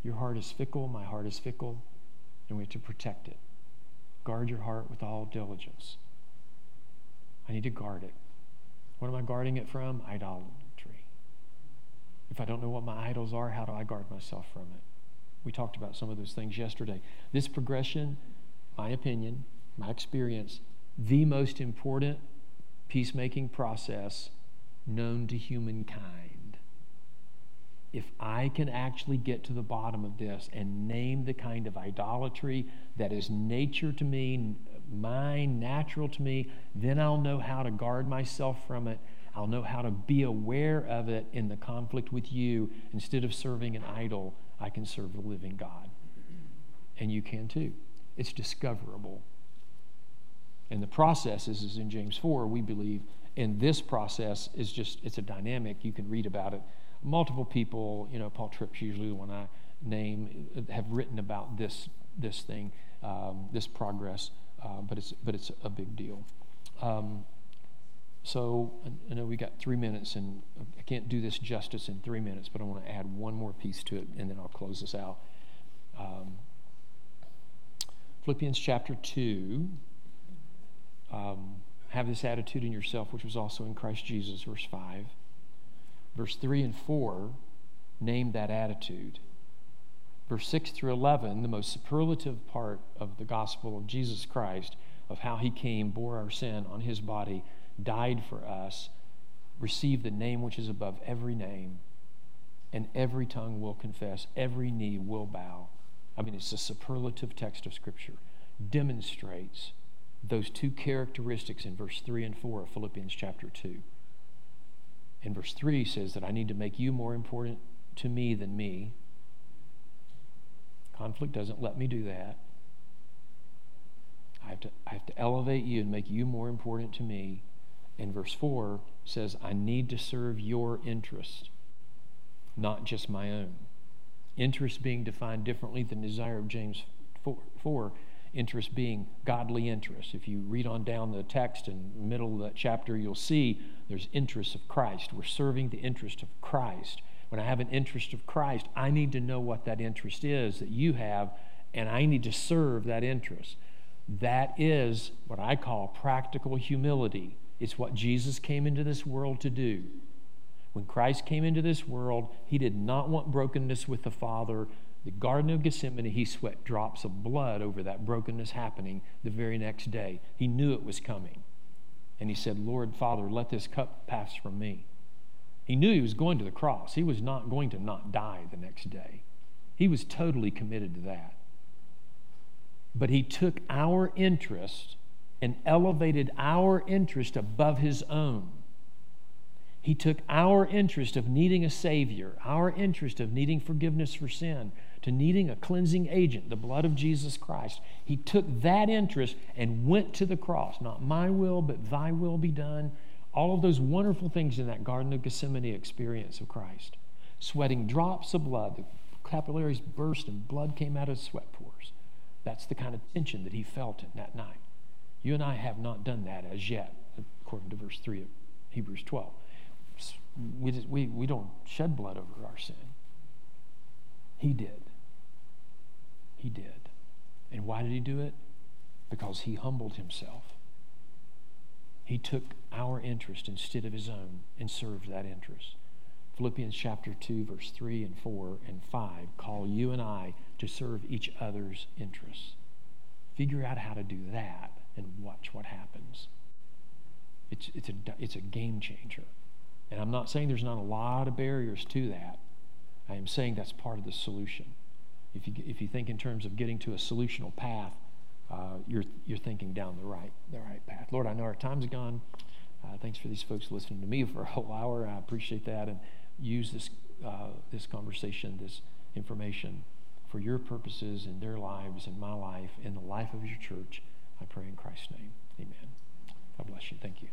[0.04, 1.82] Your heart is fickle, my heart is fickle
[2.50, 3.38] and we have to protect it.
[4.24, 5.98] Guard your heart with all diligence.
[7.48, 8.14] I need to guard it.
[9.00, 10.02] What am I guarding it from?
[10.08, 11.06] Idolatry.
[12.32, 14.82] If I don't know what my idols are, how do I guard myself from it?
[15.44, 17.02] We talked about some of those things yesterday.
[17.32, 18.18] This progression,
[18.78, 19.44] my opinion,
[19.78, 20.62] my experience,
[20.98, 22.20] the most important
[22.88, 24.30] peacemaking process
[24.88, 26.33] known to humankind
[27.94, 31.78] if I can actually get to the bottom of this and name the kind of
[31.78, 32.66] idolatry
[32.98, 34.56] that is nature to me,
[34.92, 39.00] mine, natural to me, then I'll know how to guard myself from it.
[39.36, 42.72] I'll know how to be aware of it in the conflict with you.
[42.94, 45.90] Instead of serving an idol, I can serve the living God.
[47.00, 47.74] And you can too.
[48.18, 49.22] It's discoverable.
[50.72, 53.02] And the process is, is in James 4, we believe,
[53.38, 55.78] and this process is just, it's a dynamic.
[55.82, 56.62] You can read about it
[57.04, 59.48] multiple people, you know, Paul Tripp's usually the one I
[59.82, 62.72] name, have written about this, this thing,
[63.04, 64.32] um, this progress,
[64.64, 66.24] uh, but, it's, but it's a big deal.
[66.82, 67.26] Um,
[68.24, 68.72] so
[69.12, 70.42] I know we got three minutes, and
[70.80, 73.52] I can't do this justice in three minutes, but I want to add one more
[73.52, 75.18] piece to it, and then I'll close this out.
[76.00, 76.40] Um,
[78.24, 79.70] Philippians chapter 2.
[81.12, 81.56] Um,
[81.90, 85.06] have this attitude in yourself, which was also in Christ Jesus, verse 5
[86.16, 87.32] verse 3 and 4
[88.00, 89.20] name that attitude.
[90.30, 94.76] Verse 6 through 11, the most superlative part of the gospel of Jesus Christ,
[95.10, 97.44] of how he came, bore our sin on his body,
[97.82, 98.90] died for us,
[99.60, 101.80] received the name which is above every name,
[102.72, 105.68] and every tongue will confess, every knee will bow.
[106.18, 108.14] I mean, it's a superlative text of Scripture,
[108.70, 109.72] demonstrates
[110.24, 113.84] those two characteristics in verse 3 and 4 of Philippians chapter 2
[115.24, 117.60] in verse 3 says that I need to make you more important
[117.98, 118.94] to me than me.
[120.98, 122.38] Conflict doesn't let me do that.
[124.46, 127.44] I have to, I have to elevate you and make you more important to me.
[127.98, 131.50] And verse 4 says, I need to serve your interest,
[132.58, 133.54] not just my own.
[134.36, 136.84] Interest being defined differently than desire of James
[137.24, 137.92] 4, 4
[138.34, 140.14] interest being godly interest.
[140.14, 143.62] If you read on down the text in the middle of that chapter, you'll see
[143.90, 145.14] there's interests of Christ.
[145.14, 147.02] We're serving the interest of Christ.
[147.30, 150.60] When I have an interest of Christ, I need to know what that interest is
[150.60, 151.32] that you have,
[151.74, 153.56] and I need to serve that interest.
[154.08, 157.38] That is what I call practical humility.
[157.60, 159.84] It's what Jesus came into this world to do.
[160.74, 164.68] When Christ came into this world, he did not want brokenness with the Father.
[165.06, 169.58] The Garden of Gethsemane, he sweat drops of blood over that brokenness happening the very
[169.58, 170.22] next day.
[170.38, 171.44] He knew it was coming.
[172.20, 174.86] And he said, Lord, Father, let this cup pass from me.
[175.66, 176.96] He knew he was going to the cross.
[176.96, 179.24] He was not going to not die the next day.
[179.76, 181.34] He was totally committed to that.
[182.96, 184.96] But he took our interest
[185.42, 188.50] and elevated our interest above his own.
[189.82, 194.72] He took our interest of needing a Savior, our interest of needing forgiveness for sin,
[195.04, 197.80] to needing a cleansing agent, the blood of Jesus Christ.
[198.04, 200.78] He took that interest and went to the cross.
[200.82, 202.92] Not my will, but thy will be done.
[203.34, 206.98] All of those wonderful things in that Garden of Gethsemane experience of Christ.
[207.40, 211.92] Sweating drops of blood, the capillaries burst and blood came out of sweat pores.
[212.44, 214.60] That's the kind of tension that he felt in that night.
[215.24, 216.94] You and I have not done that as yet,
[217.42, 218.28] according to verse 3 of
[218.70, 219.32] Hebrews 12
[220.60, 222.76] we, just, we, we don't shed blood over our sin.
[224.38, 224.82] He did.
[226.44, 226.90] He did.
[227.54, 228.34] And why did he do it?
[229.10, 230.44] Because he humbled himself.
[232.04, 232.44] He took
[232.74, 235.76] our interest instead of his own and served that interest.
[236.36, 241.06] Philippians chapter 2, verse 3 and 4 and 5 call you and I to serve
[241.08, 242.56] each other's interests.
[243.38, 246.28] Figure out how to do that and watch what happens.
[247.52, 249.24] It's, it's, a, it's a game changer.
[249.90, 252.40] And I'm not saying there's not a lot of barriers to that.
[253.08, 254.66] I am saying that's part of the solution.
[255.36, 257.94] If you, if you think in terms of getting to a solutional path,
[258.52, 261.08] uh, you're, you're thinking down the right, the right path.
[261.12, 262.22] Lord, I know our time's gone.
[262.84, 265.08] Uh, thanks for these folks listening to me for a whole hour.
[265.08, 265.88] I appreciate that.
[265.88, 266.00] And
[266.40, 266.90] use this,
[267.26, 268.82] uh, this conversation, this
[269.16, 269.84] information
[270.30, 274.02] for your purposes in their lives, in my life, in the life of your church.
[274.42, 275.32] I pray in Christ's name.
[275.60, 275.90] Amen.
[276.58, 276.98] God bless you.
[277.02, 277.30] Thank you.